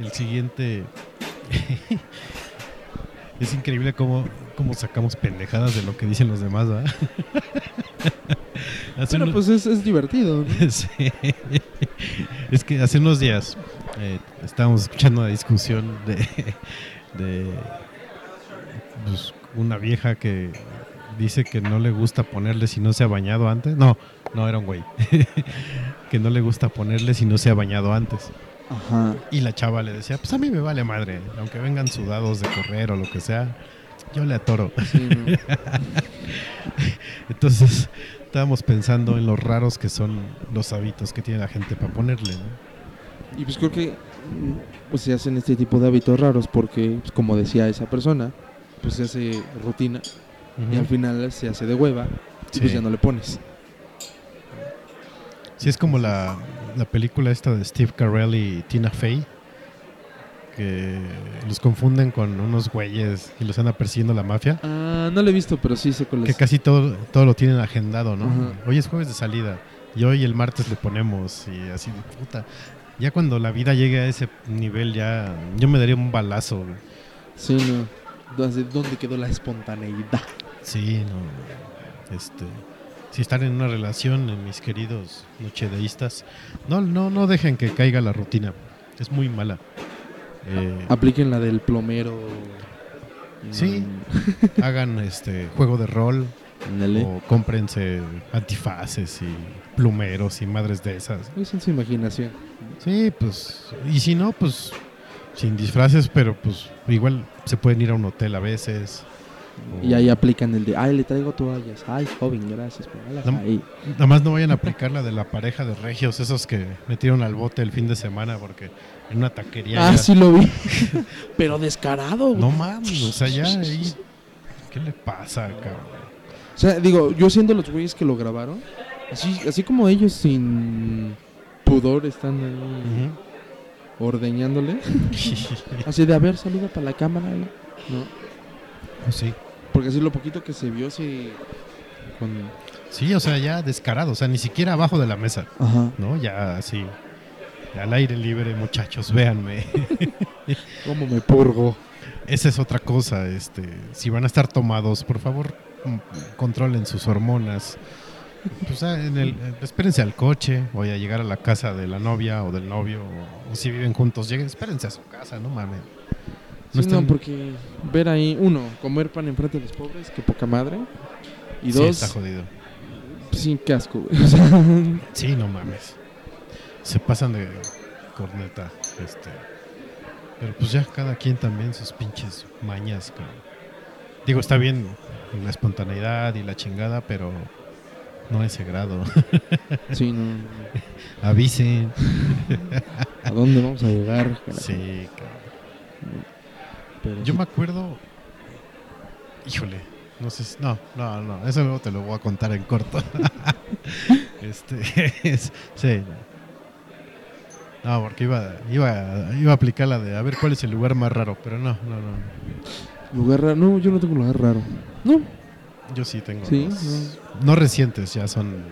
[0.00, 0.84] el siguiente.
[3.40, 4.24] es increíble cómo,
[4.56, 6.94] cómo sacamos pendejadas de lo que dicen los demás, ¿verdad?
[9.10, 10.70] Pero unos- pues es, es divertido, ¿no?
[10.70, 10.88] Sí.
[12.50, 13.56] Es que hace unos días
[13.98, 16.16] eh, estábamos escuchando una discusión de,
[17.18, 17.50] de
[19.06, 20.50] pues, una vieja que
[21.18, 23.76] dice que no le gusta ponerle si no se ha bañado antes.
[23.76, 23.96] No,
[24.34, 24.82] no era un güey.
[26.10, 28.30] que no le gusta ponerle si no se ha bañado antes.
[28.70, 29.14] Ajá.
[29.30, 32.48] Y la chava le decía, pues a mí me vale madre, aunque vengan sudados de
[32.48, 33.56] correr o lo que sea,
[34.14, 34.70] yo le atoro.
[34.90, 35.26] Sí, ¿no?
[37.28, 37.88] Entonces
[38.24, 40.20] estábamos pensando en lo raros que son
[40.52, 43.40] los hábitos que tiene la gente para ponerle, ¿no?
[43.40, 43.94] Y pues creo que
[44.90, 48.32] pues se hacen este tipo de hábitos raros porque, pues, como decía esa persona,
[48.82, 50.00] pues se hace rutina
[50.70, 52.06] y al final se hace de hueva
[52.52, 53.40] y pues ya no le pones.
[55.62, 56.36] Sí, es como la,
[56.76, 59.24] la película esta de Steve Carell y Tina Fey,
[60.56, 60.98] que
[61.46, 65.32] los confunden con unos güeyes y los anda persiguiendo la mafia, Ah, no lo he
[65.32, 66.36] visto, pero sí sé cuál que es.
[66.36, 68.24] casi todo, todo lo tienen agendado, ¿no?
[68.24, 68.52] Ajá.
[68.66, 69.58] Hoy es jueves de salida
[69.94, 72.44] y hoy el martes le ponemos y así de puta.
[72.98, 76.58] Ya cuando la vida llegue a ese nivel, ya yo me daría un balazo.
[76.58, 76.74] güey.
[77.36, 77.86] Sí, no.
[78.36, 80.20] ¿Dónde quedó la espontaneidad?
[80.62, 82.14] Sí, no.
[82.16, 82.44] Este,
[83.12, 86.24] si están en una relación, mis queridos nochedeístas,
[86.68, 88.52] no, no, no dejen que caiga la rutina.
[88.98, 89.58] Es muy mala.
[90.48, 92.18] Eh, Apliquen la del plomero.
[93.52, 93.84] Sí.
[94.62, 96.26] hagan este juego de rol
[96.70, 98.00] Mm, o cómprense
[98.32, 99.34] antifaces y
[99.76, 101.30] plumeros y madres de esas.
[101.36, 102.30] Es en su imaginación.
[102.78, 104.72] Sí, pues y si no, pues
[105.34, 109.04] sin disfraces, pero pues igual se pueden ir a un hotel a veces.
[109.82, 111.84] Y ahí aplican el de, ay, le traigo toallas.
[111.88, 112.86] Ay, joven, gracias.
[112.88, 113.38] póngalas No.
[113.38, 113.60] ahí.
[113.92, 117.22] Nada más no vayan a aplicar la de la pareja de regios, esos que metieron
[117.22, 118.70] al bote el fin de semana porque
[119.10, 119.88] en una taquería.
[119.88, 120.48] Ah, ya- sí lo vi.
[121.36, 122.34] Pero descarado.
[122.36, 123.92] No mames, o sea, ya ahí.
[124.70, 126.02] ¿Qué le pasa, cabrón?
[126.54, 128.60] O sea, digo, yo siendo los güeyes que lo grabaron,
[129.10, 131.14] así, así como ellos sin
[131.64, 133.10] pudor están ahí
[133.98, 134.78] ordeñándole.
[135.86, 137.26] Así de, a ver, saluda para la cámara.
[137.88, 138.21] ¿no?
[139.04, 139.34] Pues sí.
[139.72, 141.32] porque así lo poquito que se vio, sí.
[142.18, 142.50] Con...
[142.90, 145.90] Sí, o sea, ya descarado, o sea, ni siquiera abajo de la mesa, Ajá.
[145.98, 146.16] ¿no?
[146.16, 146.84] Ya así.
[147.80, 149.64] Al aire libre, muchachos, véanme.
[150.86, 151.74] ¿Cómo me purgo?
[152.26, 153.62] Esa es otra cosa, este,
[153.92, 155.96] si van a estar tomados, por favor, mm,
[156.36, 157.78] controlen sus hormonas.
[158.66, 161.86] Pues, ah, en el, eh, espérense al coche, o a llegar a la casa de
[161.86, 165.38] la novia o del novio, o, o si viven juntos, lleguen, espérense a su casa,
[165.38, 165.80] no mames.
[166.74, 167.52] No, están- porque
[167.92, 170.78] ver ahí, uno, comer pan enfrente de los pobres, que poca madre.
[171.62, 172.42] Y Sí, dos, está jodido.
[173.32, 174.16] sin casco, güey.
[175.12, 175.96] Sí, no mames.
[176.82, 177.48] Se pasan de
[178.16, 178.70] corneta,
[179.04, 179.30] este.
[180.40, 183.36] Pero pues ya cada quien también sus pinches mañas, cabrón.
[184.26, 184.86] Digo, está bien
[185.44, 187.30] la espontaneidad y la chingada, pero
[188.30, 189.04] no ese grado.
[189.92, 190.42] sí, no, no.
[191.22, 191.92] Avisen.
[193.24, 194.40] ¿A dónde vamos a llegar?
[194.44, 194.60] carajo?
[194.60, 196.31] Sí, cabrón.
[197.02, 197.96] Pero Yo me acuerdo
[199.46, 199.80] Híjole,
[200.20, 200.44] no sé.
[200.44, 201.46] si- No, no, no.
[201.48, 203.02] Eso luego te lo voy a contar en corto.
[204.40, 204.80] este,
[205.24, 206.02] es- sí.
[207.82, 210.94] No, porque iba, iba, iba a aplicar la de a ver cuál es el lugar
[210.94, 212.12] más raro, pero no, no, no.
[213.12, 213.56] Lugar raro.
[213.56, 214.62] No, yo no tengo lugar raro.
[215.02, 215.20] No,
[215.92, 216.46] Yo sí tengo.
[216.46, 216.68] Sí,
[217.42, 217.56] no.
[217.56, 218.62] recientes, ya son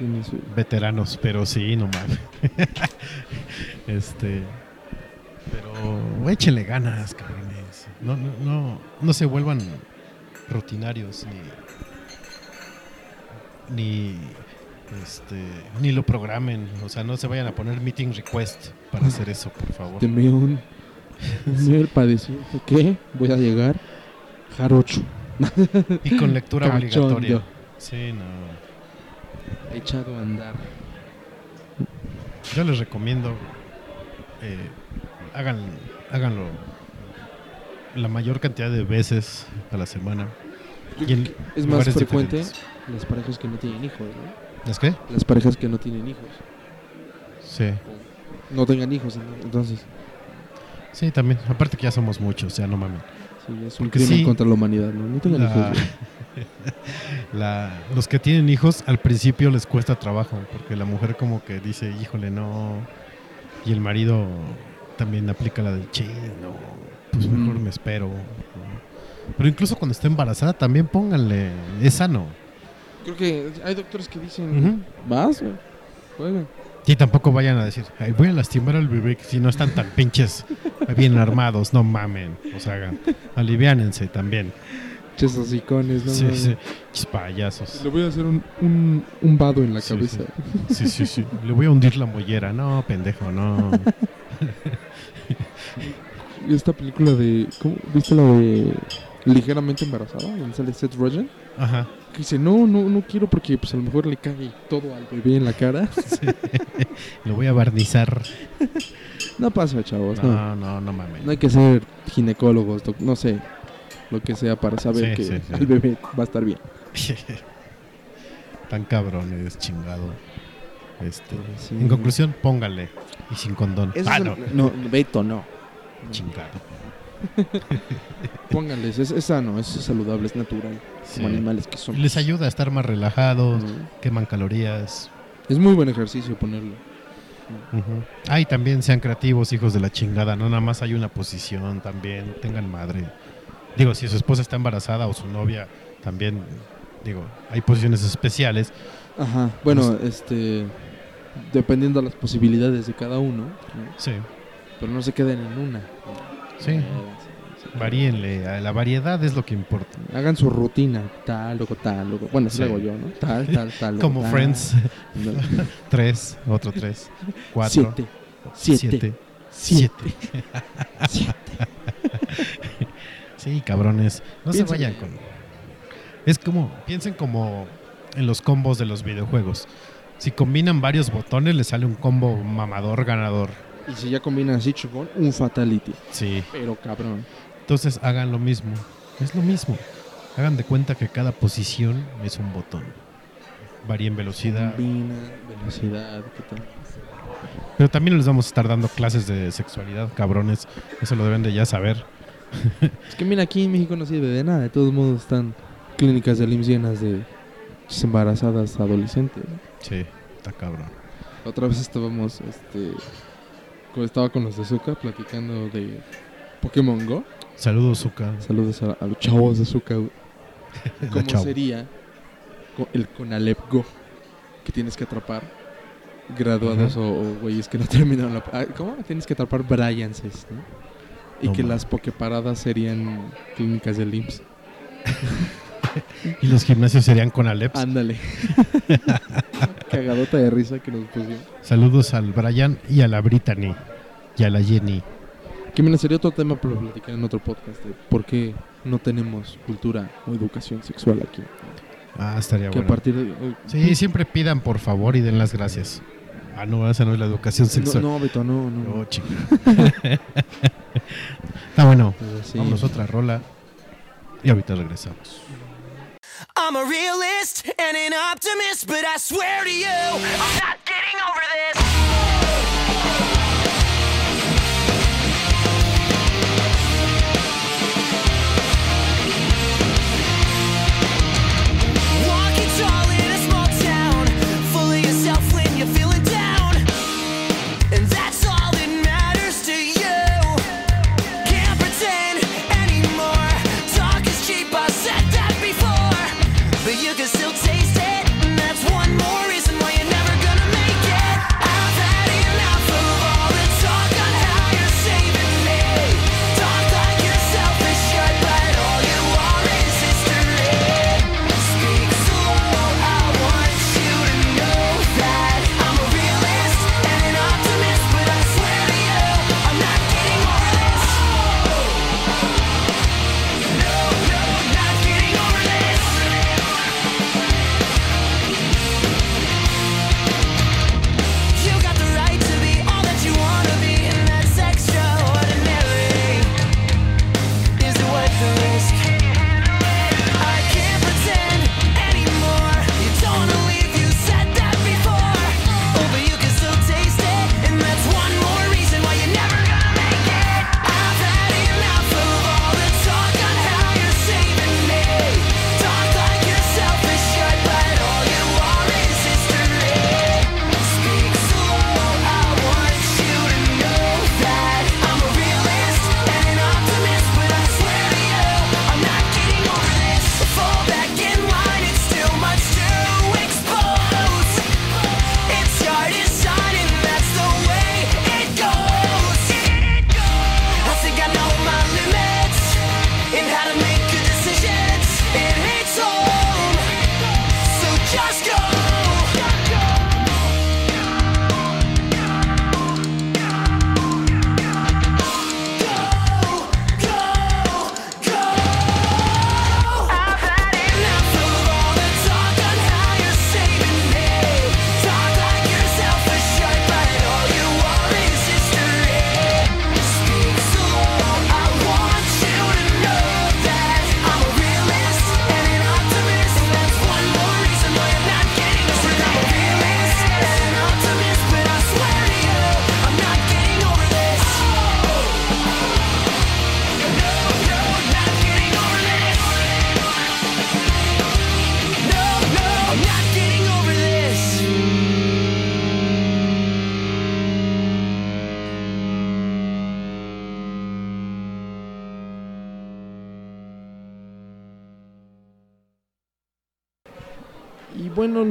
[0.00, 0.22] no
[0.56, 2.18] veteranos, pero sí, no mames.
[3.86, 4.42] este.
[5.50, 7.86] Pero échenle ganas, cabrones.
[8.00, 9.60] No, no, no, no se vuelvan
[10.48, 11.26] rutinarios
[13.68, 13.74] ni.
[13.76, 14.18] Ni.
[15.02, 15.36] Este.
[15.80, 16.68] Ni lo programen.
[16.84, 19.98] O sea, no se vayan a poner meeting request para hacer eso, por favor.
[20.00, 20.58] Temé un,
[21.46, 23.76] un para decir que voy a llegar
[24.56, 25.02] jarocho.
[26.04, 27.16] Y con lectura Cachondo.
[27.16, 27.42] obligatoria.
[27.78, 28.24] Sí, no.
[29.76, 30.54] Echado a andar.
[32.54, 33.34] Yo les recomiendo
[34.42, 34.68] eh,
[35.34, 35.58] hagan,
[36.10, 36.46] háganlo
[37.94, 40.28] la mayor cantidad de veces a la semana.
[41.00, 41.12] Y
[41.56, 42.52] Es más frecuente diferentes.
[42.92, 44.70] las parejas que no tienen hijos, ¿no?
[44.70, 44.94] ¿Es qué?
[45.10, 46.24] Las parejas que no tienen hijos.
[47.44, 47.70] Sí.
[48.50, 49.84] No tengan hijos, entonces.
[50.92, 51.38] Sí, también.
[51.48, 53.00] Aparte que ya somos muchos, ya no mames.
[53.46, 55.04] Sí, es un Porque crimen sí, contra la humanidad, ¿no?
[55.06, 55.78] No tengan La- hijos.
[57.32, 61.60] la- los que tienen hijos al principio les cuesta trabajo porque la mujer como que
[61.60, 62.76] dice, híjole, no.
[63.66, 64.26] Y el marido
[64.96, 66.04] también aplica la del che,
[66.42, 66.54] no,
[67.12, 67.62] pues mejor Mm.
[67.62, 68.10] me espero.
[69.36, 71.48] Pero incluso cuando está embarazada también pónganle,
[71.82, 72.26] es sano.
[73.04, 75.54] Creo que hay doctores que dicen, vas, güey,
[76.16, 76.44] juega.
[76.86, 79.86] Y tampoco vayan a decir, "Ay, voy a lastimar al bebé si no están tan
[79.90, 80.44] pinches
[80.96, 82.36] bien armados, no mamen.
[82.54, 82.92] O sea,
[83.34, 84.52] aliviánense también.
[85.16, 86.12] Ches hocicones, ¿no?
[86.12, 86.56] sí, sí,
[86.92, 87.80] Chis payasos.
[87.84, 90.24] Le voy a hacer un, un, un vado en la Sí, cabeza.
[90.70, 91.24] Sí, sí, sí.
[91.44, 92.52] Le voy a hundir la mollera.
[92.52, 93.70] No, pendejo, no.
[96.48, 97.46] Esta película de.
[97.62, 97.76] ¿cómo?
[97.94, 98.74] ¿Viste la de
[99.24, 100.36] Ligeramente Embarazada?
[100.36, 101.28] Donde sale Seth Rogen.
[101.56, 101.86] Ajá.
[102.12, 105.06] Que dice, no, no, no quiero porque pues a lo mejor le cae todo al
[105.10, 105.88] bebé en la cara.
[107.24, 108.22] Lo voy a barnizar.
[109.38, 110.22] no pasa, chavos.
[110.22, 111.24] No, No, no, no mames.
[111.24, 113.38] no hay que ser ginecólogos, no sé.
[114.10, 115.54] Lo que sea para saber Sí, que sí, sí.
[115.54, 116.58] el bebé va a estar bien.
[118.68, 120.12] Tan cabrón eres chingado.
[121.00, 121.74] Este, Sí.
[121.74, 122.88] En conclusión, póngale.
[123.30, 123.92] Y sin condón.
[123.94, 124.36] Eso ah, es no.
[124.52, 125.44] no, Beto, no.
[126.10, 126.60] Chingado.
[128.50, 130.78] Pónganles, es, es sano, es saludable, es natural.
[131.04, 131.22] Sí.
[131.22, 132.00] Como animales que son.
[132.00, 133.62] Les ayuda a estar más relajados,
[134.02, 135.10] queman calorías.
[135.48, 136.74] Es muy buen ejercicio ponerlo.
[138.28, 140.36] Ah, y también sean creativos, hijos de la chingada.
[140.36, 143.04] No nada más hay una posición, también tengan madre.
[143.76, 145.66] Digo, si su esposa está embarazada o su novia,
[146.02, 146.40] también,
[147.04, 148.72] digo, hay posiciones especiales.
[149.18, 149.50] Ajá.
[149.64, 150.66] Bueno, este.
[151.52, 153.42] Dependiendo de las posibilidades de cada uno.
[153.44, 153.52] ¿no?
[153.96, 154.12] Sí,
[154.78, 155.80] Pero no se queden en una.
[156.58, 156.72] sí.
[156.72, 156.84] Eh,
[157.78, 158.60] Varíenle.
[158.60, 159.98] La variedad es lo que importa.
[160.14, 161.02] Hagan su rutina.
[161.26, 162.28] Tal, luego tal, luego.
[162.30, 163.08] Bueno, así lo hago yo, ¿no?
[163.18, 163.98] Tal, tal, tal.
[163.98, 164.30] Como tal.
[164.30, 164.74] Friends.
[165.16, 165.32] No.
[165.88, 167.10] Tres, otro tres,
[167.52, 168.08] cuatro, Siete.
[168.54, 169.14] Siete.
[169.50, 170.44] siete, siete.
[171.08, 171.68] Siete.
[173.44, 174.22] Sí, cabrones.
[174.46, 175.10] No se vayan con.
[176.24, 176.72] Es como.
[176.86, 177.66] Piensen como
[178.16, 179.68] en los combos de los videojuegos.
[180.16, 183.50] Si combinan varios botones, les sale un combo mamador ganador.
[183.86, 185.92] Y si ya combinan así, chupón, un fatality.
[186.10, 186.42] Sí.
[186.52, 187.26] Pero cabrón.
[187.60, 188.72] Entonces hagan lo mismo.
[189.20, 189.76] Es lo mismo.
[190.38, 192.84] Hagan de cuenta que cada posición es un botón.
[193.86, 194.74] Varíen velocidad.
[194.74, 195.14] Combina,
[195.58, 196.64] velocidad, ¿qué tal?
[197.76, 200.66] Pero también les vamos a estar dando clases de sexualidad, cabrones.
[201.02, 202.06] Eso lo deben de ya saber.
[203.08, 204.60] Es que mira, aquí en México no sirve de nada.
[204.60, 205.54] De todos modos están
[205.96, 207.22] clínicas de IMSS llenas de
[208.02, 209.42] embarazadas adolescentes.
[209.48, 209.58] ¿no?
[209.80, 210.04] Sí,
[210.36, 210.86] está cabrón.
[211.44, 212.92] Otra vez estábamos, este,
[214.02, 216.00] estaba con los de Zuka platicando de
[216.62, 217.24] Pokémon Go.
[217.56, 218.40] Saludos, Zuka.
[218.40, 219.94] Saludos a, a los chavos de Zuka.
[221.12, 221.44] ¿Cómo chavo.
[221.44, 221.86] sería
[222.92, 223.84] el Conalep Go?
[224.64, 225.42] Que tienes que atrapar
[226.36, 228.44] graduados o, o güeyes que no terminaron la...
[228.52, 228.94] ah, ¿Cómo?
[229.06, 230.62] Tienes que atrapar Bryances, ¿no?
[231.44, 234.42] Y No que las pokeparadas serían clínicas del IMSS.
[236.42, 237.78] Y los gimnasios serían con Aleps.
[237.78, 238.16] Ándale.
[239.90, 241.38] Cagadota de risa que nos pusieron.
[241.62, 243.74] Saludos al Brian y a la Brittany.
[244.36, 245.02] Y a la Jenny.
[245.74, 249.58] Que me sería otro tema para platicar en otro podcast de por qué no tenemos
[249.66, 251.42] cultura o educación sexual aquí.
[252.18, 252.88] Ah, estaría Que a bueno.
[252.88, 253.30] partir de...
[253.30, 256.02] eh, Sí, siempre pidan por favor y den las gracias.
[256.56, 258.02] Ah, no, esa no es la educación no, sexual.
[258.02, 259.00] no, Beto, no, no.
[259.00, 259.26] Oh, chica.
[261.70, 262.14] Está bueno.
[262.44, 262.58] Sí.
[262.58, 263.40] Vamos a otra rola.
[264.42, 265.40] Y ahorita regresamos.
[266.56, 271.42] I'm a realist and an optimist, but I swear to you, I'm not getting over
[271.74, 271.83] this.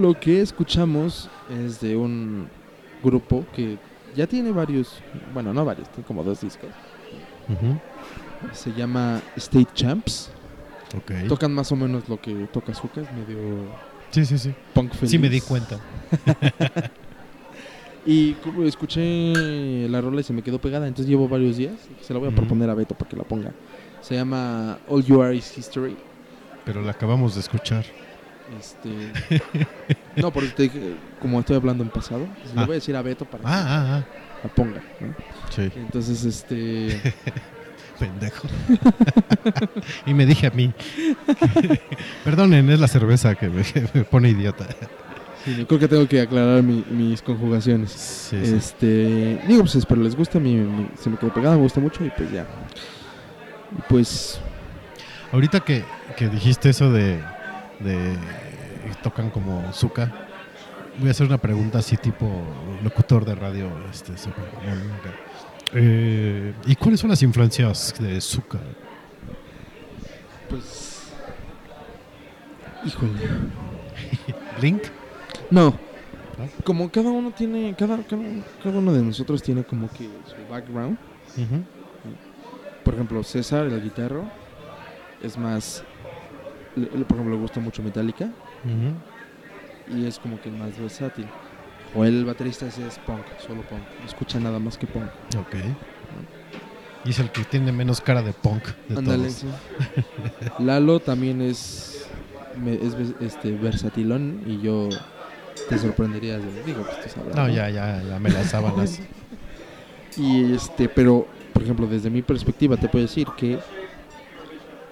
[0.04, 2.50] Lo que escuchamos es de un
[3.02, 3.78] grupo que
[4.14, 5.00] ya tiene varios,
[5.34, 6.70] bueno, no varios, tiene como dos discos.
[8.52, 10.30] Se llama State Champs.
[10.98, 11.30] Ok.
[11.30, 12.84] Tocan más o menos lo que toca es
[13.14, 13.38] medio
[14.12, 14.54] Sí, sí, sí.
[14.74, 15.10] punk feliz.
[15.12, 15.80] Sí me di cuenta.
[18.06, 21.76] Y como escuché la rola y se me quedó pegada, entonces llevo varios días.
[22.02, 23.54] Se la voy a proponer a Beto para que la ponga.
[24.02, 25.96] Se llama All You Are Is History.
[26.66, 27.86] Pero la acabamos de escuchar.
[28.60, 28.90] Este...
[30.16, 32.66] no, porque te dije, como estoy hablando en pasado, pues le Ah.
[32.66, 34.06] voy a decir a Beto para que Ah, ah, ah.
[34.44, 34.82] la ponga.
[35.00, 35.16] ¿no?
[35.50, 35.72] Sí.
[35.76, 37.00] Entonces, este...
[38.00, 38.48] Pendejo.
[40.06, 40.74] y me dije a mí.
[42.24, 44.68] Perdonen, es la cerveza que me, que me pone idiota.
[45.46, 47.92] sí, yo creo que tengo que aclarar mi- mis conjugaciones.
[47.92, 48.56] Sí, sí.
[48.56, 52.10] Este, digo, pues espero les gusta, me- se me quedó pegada, me gusta mucho y
[52.10, 52.46] pues ya.
[53.78, 54.40] Y pues,
[55.32, 55.84] Ahorita que,
[56.18, 57.20] que dijiste eso de,
[57.84, 58.18] de
[59.04, 60.12] tocan como Zuka,
[60.98, 62.30] voy a hacer una pregunta así tipo
[62.84, 63.70] locutor de radio.
[63.92, 65.12] Este, mamón acá.
[65.74, 68.60] Eh, ¿Y cuáles son las influencias de Zuka?
[70.50, 71.12] pues...
[72.86, 73.14] Híjole.
[74.60, 74.84] ¿Blink?
[75.50, 75.74] No.
[76.64, 78.24] Como cada uno tiene, cada, cada,
[78.62, 80.98] cada uno de nosotros tiene como que su background.
[82.84, 84.26] Por ejemplo, César, el guitarro,
[85.22, 85.84] es más,
[86.76, 88.30] le- por ejemplo, le gusta mucho Metallica
[89.94, 91.26] y es como que el más versátil.
[91.96, 95.06] O el baterista ese es punk, solo punk, no escucha nada más que punk.
[95.38, 95.56] Ok.
[97.06, 99.34] Y es el que tiene menos cara de punk de Ándale, todos.
[99.34, 99.48] sí.
[100.60, 102.08] Lalo también es,
[102.64, 104.90] me- es este, versatilón y yo
[105.70, 107.54] te sorprenderías de, digo, pues tú sabrás, No, ¿no?
[107.54, 109.00] ya, ya, ya me las sábanas.
[110.16, 113.58] Y este, pero, por ejemplo, desde mi perspectiva te puedo decir que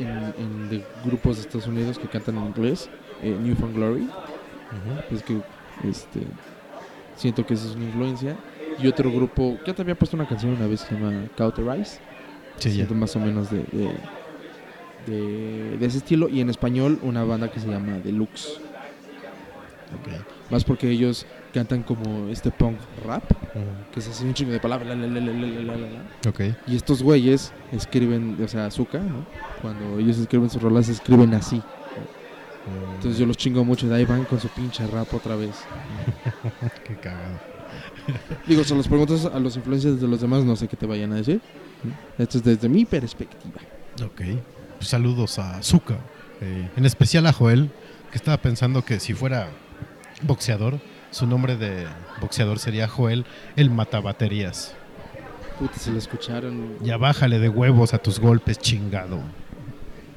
[0.04, 2.90] en, en de grupos de Estados Unidos que cantan en inglés,
[3.22, 5.16] eh, New Found Glory, Ujú.
[5.16, 5.42] es que
[5.88, 6.22] este,
[7.16, 8.38] siento que esa es una influencia.
[8.80, 12.00] Y otro grupo, ya te había puesto una canción una vez que se llama Cauterize,
[12.58, 12.76] Sí, ya.
[12.76, 13.92] siento más o menos de, de,
[15.08, 16.30] de- de ese estilo.
[16.30, 18.60] Y en español, una banda que se llama Deluxe,
[20.00, 20.52] Ok.
[20.52, 23.24] más porque ellos cantan como este punk rap,
[23.94, 24.88] que es así un chingo de palabras.
[24.90, 26.30] la, la, la, la, la, la, la, la.
[26.30, 26.42] Ok.
[26.68, 29.26] Y estos güeyes escriben, o sea, Azúcar, ¿no?
[29.62, 31.62] Cuando ellos escriben sus rolas, escriben así.
[32.96, 35.56] Entonces yo los chingo mucho de ahí van con su pinche rap otra vez.
[36.88, 37.40] Qué cagado.
[38.48, 41.12] Digo, se los preguntas a los influencers de los demás, no sé qué te vayan
[41.14, 41.42] a decir.
[42.18, 43.60] Esto es desde mi perspectiva.
[44.04, 44.22] Ok.
[44.78, 45.98] Pues saludos a Zuka.
[46.42, 47.72] eh, en especial a Joel,
[48.12, 49.50] que estaba pensando que si fuera
[50.24, 50.80] boxeador,
[51.12, 51.86] su nombre de
[52.20, 54.76] boxeador sería Joel el Matabaterías.
[55.60, 56.78] Puta, se lo escucharon.
[56.82, 59.22] Ya bájale de huevos a tus golpes, chingado.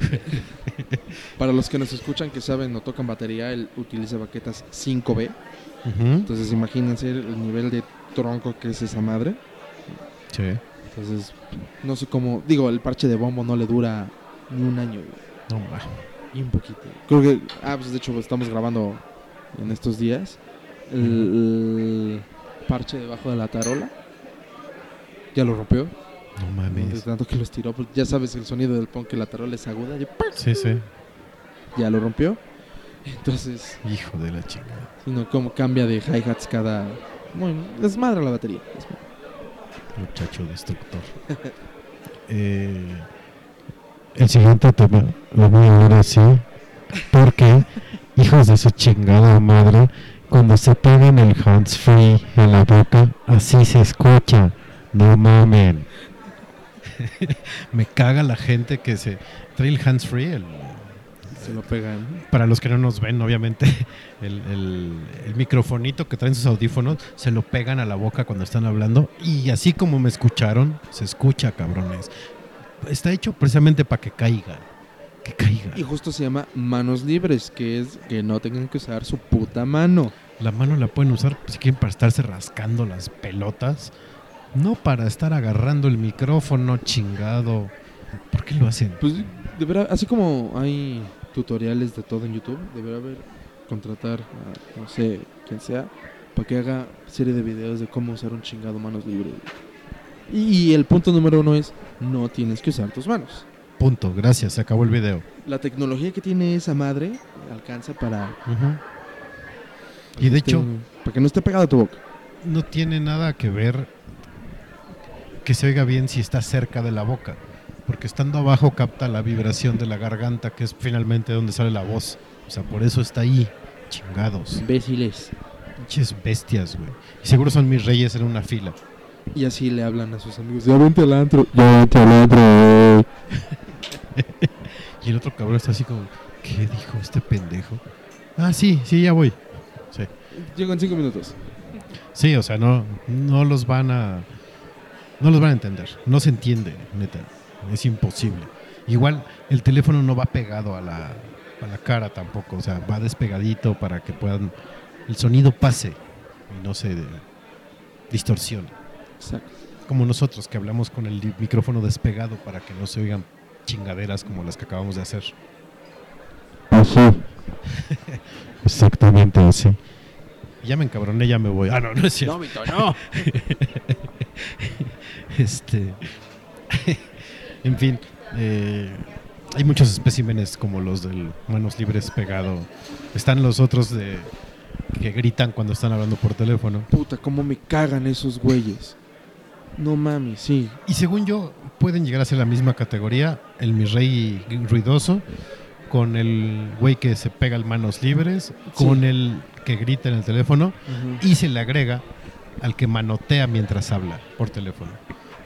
[1.39, 5.31] Para los que nos escuchan, que saben o tocan batería, él utiliza baquetas 5B.
[5.85, 6.07] Ujú.
[6.07, 7.83] Entonces imagínense el nivel de
[8.15, 9.35] tronco que es esa madre.
[10.33, 10.53] Sí.
[10.89, 11.33] Entonces,
[11.83, 12.43] no sé cómo...
[12.47, 14.09] Digo, el parche de bombo no le dura
[14.51, 15.01] ni un año.
[15.51, 15.61] No.
[16.33, 16.81] Y un poquito.
[17.09, 18.97] Creo que, ah, pues de hecho estamos grabando
[19.61, 20.39] en estos días.
[20.93, 22.23] El,
[22.69, 23.91] parche debajo de la tarola.
[25.35, 25.87] Ya lo rompió.
[26.41, 27.05] No mames.
[27.05, 27.73] tanto que lo estiró.
[27.73, 29.97] pues ya sabes el sonido del punk que la tarola es aguda.
[29.97, 30.33] y ¡pac!
[30.33, 30.79] Sí, sí.
[31.77, 32.37] Ya lo rompió.
[33.05, 34.89] Entonces, Hijo de la chingada.
[35.05, 36.89] sino como cambia de hi-hats cada.
[37.35, 38.61] Bueno, desmadra la batería.
[39.97, 41.01] Muchacho destructor.
[42.27, 42.89] Eh,
[44.15, 45.05] el siguiente tema
[45.37, 46.21] lo voy a ver así.
[47.11, 47.65] Porque,
[48.17, 49.91] hijos de su chingada madre,
[50.29, 54.51] cuando se pegan el hands free en la boca, así se escucha.
[54.93, 55.87] No mamen.
[57.73, 59.19] Me caga la gente que se
[59.57, 60.27] trae el hands free.
[60.33, 60.45] el-
[61.45, 62.07] Se lo pegan.
[62.31, 63.67] para los que no nos ven, obviamente,
[64.23, 64.93] el, el,
[65.27, 69.11] el microfonito que traen sus audífonos se lo pegan a la boca cuando están hablando.
[69.23, 72.11] Y así como me escucharon, se escucha, cabrones.
[72.89, 74.59] Está hecho precisamente para que caiga.
[75.25, 75.73] Que caiga.
[75.77, 79.65] Y justo se llama manos libres, que es que no tengan que usar su puta
[79.65, 80.13] mano.
[80.41, 83.93] La mano la pueden usar si quieren para estarse rascando las pelotas.
[84.55, 87.71] No para estar agarrando el micrófono chingado.
[88.31, 88.95] ¿Por qué lo hacen?
[89.01, 89.15] Pues
[89.59, 91.03] deberá, así como hay
[91.35, 93.17] tutoriales de todo en YouTube, deberá haber
[93.69, 95.89] contratar a no sé quién sea
[96.35, 99.33] para que haga serie de videos de cómo usar un chingado manos libres.
[100.33, 103.47] Y el punto número uno es no tienes que usar tus manos.
[103.85, 105.23] Punto, gracias, se acabó el video.
[105.47, 107.13] La tecnología que tiene esa madre
[107.53, 108.35] alcanza para.
[110.19, 110.65] Y de que hecho,
[111.05, 111.99] para que no esté pegado a tu boca.
[112.47, 113.87] no tiene nada que ver
[115.45, 117.37] que se oiga bien si está cerca de la boca,
[117.87, 121.83] porque estando abajo capta la vibración de la garganta, que es finalmente donde sale la
[121.83, 122.17] voz.
[122.49, 123.47] O sea, por eso está ahí.
[123.91, 124.61] Chingados.
[124.61, 125.31] Imbéciles.
[125.77, 126.89] Pinches bestias, güey.
[127.23, 128.73] Y seguro son mis reyes en una fila.
[129.35, 130.65] Y así le hablan a sus amigos.
[130.65, 131.47] Ya vente al antro.
[131.53, 133.05] Ya vente al antro.
[134.15, 134.25] güey".
[135.05, 136.07] Y el otro cabrón está así como,
[136.43, 137.79] ¿qué dijo este pendejo?
[138.37, 139.33] Ah, sí, sí, ya voy.
[139.91, 140.05] Sí.
[140.57, 141.35] Llego en cinco minutos.
[142.13, 144.25] Sí, o sea, no, no los van a.
[145.21, 145.89] No los van a entender.
[146.07, 147.21] No se entiende, neta.
[147.73, 148.45] Es imposible.
[148.87, 151.13] Igual el teléfono no va pegado a la,
[151.61, 152.57] a la cara tampoco.
[152.57, 154.53] O sea, va despegadito para que puedan.
[155.07, 156.97] El sonido pase y no se
[158.11, 158.69] distorsione.
[159.17, 159.51] Exacto.
[159.87, 163.25] Como nosotros que hablamos con el micrófono despegado para que no se oigan
[163.65, 165.23] chingaderas como las que acabamos de hacer.
[166.71, 167.01] Así.
[168.65, 169.75] Exactamente así.
[170.65, 171.69] Ya me encabroné, ya me voy.
[171.71, 172.35] Ah, no, no es cierto.
[172.35, 172.95] No, Vito, no.
[175.39, 175.93] Este.
[177.65, 177.99] en fin.
[178.37, 178.91] eh,
[179.57, 182.59] hay muchos especímenes como los del manos libres pegado.
[183.15, 184.17] Están los otros de
[185.01, 186.85] que gritan cuando están hablando por teléfono.
[186.91, 188.97] Puta, cómo me cagan esos güeyes.
[189.77, 190.71] No mames, sí.
[190.87, 195.21] Y según yo, pueden llegar a ser la misma categoría, el mi rey ruidoso,
[195.91, 200.25] con el güey que se pega el manos libres, con el que grita en el
[200.25, 200.73] teléfono,
[201.23, 202.03] y se le agrega
[202.63, 204.93] al que manotea mientras habla por teléfono.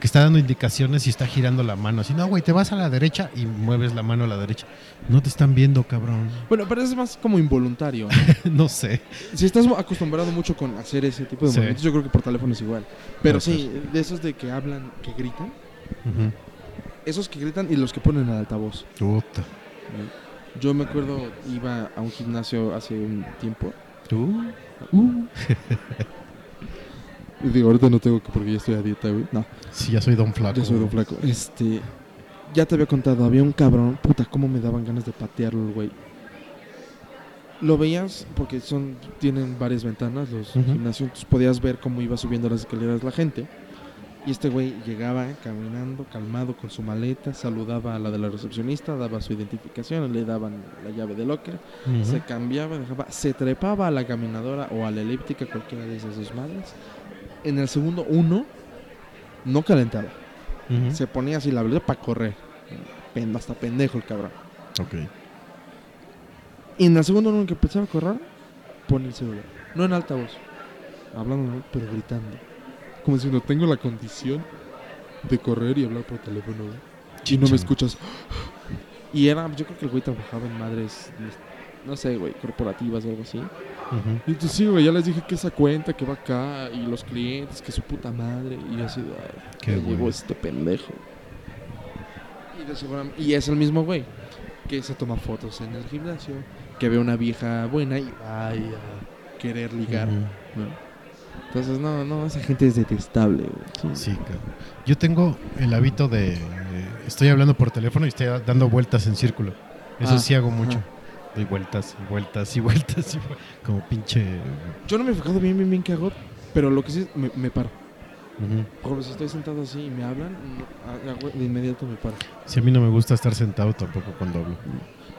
[0.00, 2.02] Que está dando indicaciones y está girando la mano.
[2.02, 4.66] Así, no, güey, te vas a la derecha y mueves la mano a la derecha.
[5.08, 6.28] No te están viendo, cabrón.
[6.48, 8.08] Bueno, pero es más como involuntario.
[8.44, 8.68] ¿no?
[8.68, 9.00] sé.
[9.34, 11.56] si estás acostumbrado mucho con hacer ese tipo de Sí.
[11.58, 12.84] movimientos, yo creo que por teléfono es igual.
[13.22, 15.52] Pero sí, de esos de que hablan, que gritan,
[17.04, 18.84] esos que gritan y los que ponen al altavoz.
[18.98, 19.42] Puta.
[20.60, 23.72] Yo me acuerdo, iba a un gimnasio hace un tiempo.
[24.08, 24.44] ¿Tú?
[24.92, 24.96] Y
[27.42, 29.26] digo, ahorita no tengo que porque ya estoy a dieta, güey.
[29.32, 30.58] No, Sí, ya soy don flaco.
[30.58, 31.16] ya soy don flaco.
[31.22, 31.80] Este,
[32.54, 35.74] ya te había contado, había un cabrón, puta, cómo me daban ganas de patearlo, el
[35.74, 35.90] güey.
[37.60, 40.64] Lo veías porque son tienen varias ventanas los Ujú.
[40.64, 43.48] gimnasios, entonces podías ver cómo iba subiendo las escaleras la gente.
[44.26, 48.94] Y este güey llegaba caminando, calmado con su maleta, saludaba a la de la recepcionista,
[48.96, 52.04] daba su identificación, le daban la llave de locker, Ujú.
[52.04, 56.16] se cambiaba, dejaba, se trepaba a la caminadora o a la elíptica, cualquiera de esas
[56.16, 56.74] dos madres.
[57.48, 58.44] En el segundo uno,
[59.46, 60.08] no calentaba,
[60.92, 62.34] se ponía así la blusa para correr.
[63.34, 64.30] Hasta pendejo el cabrón.
[64.78, 64.94] Ok.
[66.76, 68.16] Y en el segundo uno que empezaba a correr,
[68.86, 69.44] pone el celular.
[69.74, 70.36] No en alta voz,
[71.16, 71.62] hablando, ¿no?
[71.72, 72.36] pero gritando.
[73.02, 74.44] Como diciendo, tengo la condición
[75.28, 76.64] de correr y hablar por teléfono.
[77.26, 77.96] Y no me escuchas.
[79.10, 81.10] Y era, yo creo que el güey trabajaba en madres,
[81.86, 83.40] no sé, güey, corporativas o algo así.
[84.26, 87.04] Y entonces sí, güey, ya les dije que esa cuenta que va acá y los
[87.04, 88.58] clientes, que su puta madre.
[88.70, 90.08] Y yo así, ay, Qué güey.
[90.08, 90.92] este pendejo.
[92.60, 94.04] Y, de segura- y es el mismo güey
[94.68, 96.34] que se toma fotos en el gimnasio,
[96.78, 98.52] que ve una vieja buena y va a
[99.38, 100.08] querer ligar.
[100.08, 100.88] ¿no?
[101.46, 103.96] Entonces, no, no, esa gente es detestable, güey.
[103.96, 104.40] Sí, cabrón.
[104.84, 106.34] Yo tengo el hábito de.
[106.34, 106.38] eh,
[107.06, 109.52] estoy hablando por teléfono y estoy dando vueltas en círculo.
[109.98, 110.76] Eso Ah, sí hago mucho.
[110.78, 110.86] ajá.
[111.34, 113.46] Doy vueltas y vueltas y vueltas y vueltas.
[113.64, 114.40] Como pinche.
[114.88, 116.10] Yo no me he fijado bien, bien, bien qué hago,
[116.52, 117.70] pero lo que sí es, me, me paro.
[118.38, 120.30] Por ejemplo, si estoy sentado así y me hablan,
[121.34, 122.16] de inmediato me paro.
[122.46, 124.56] Sí, a mí no me gusta estar sentado tampoco cuando hablo.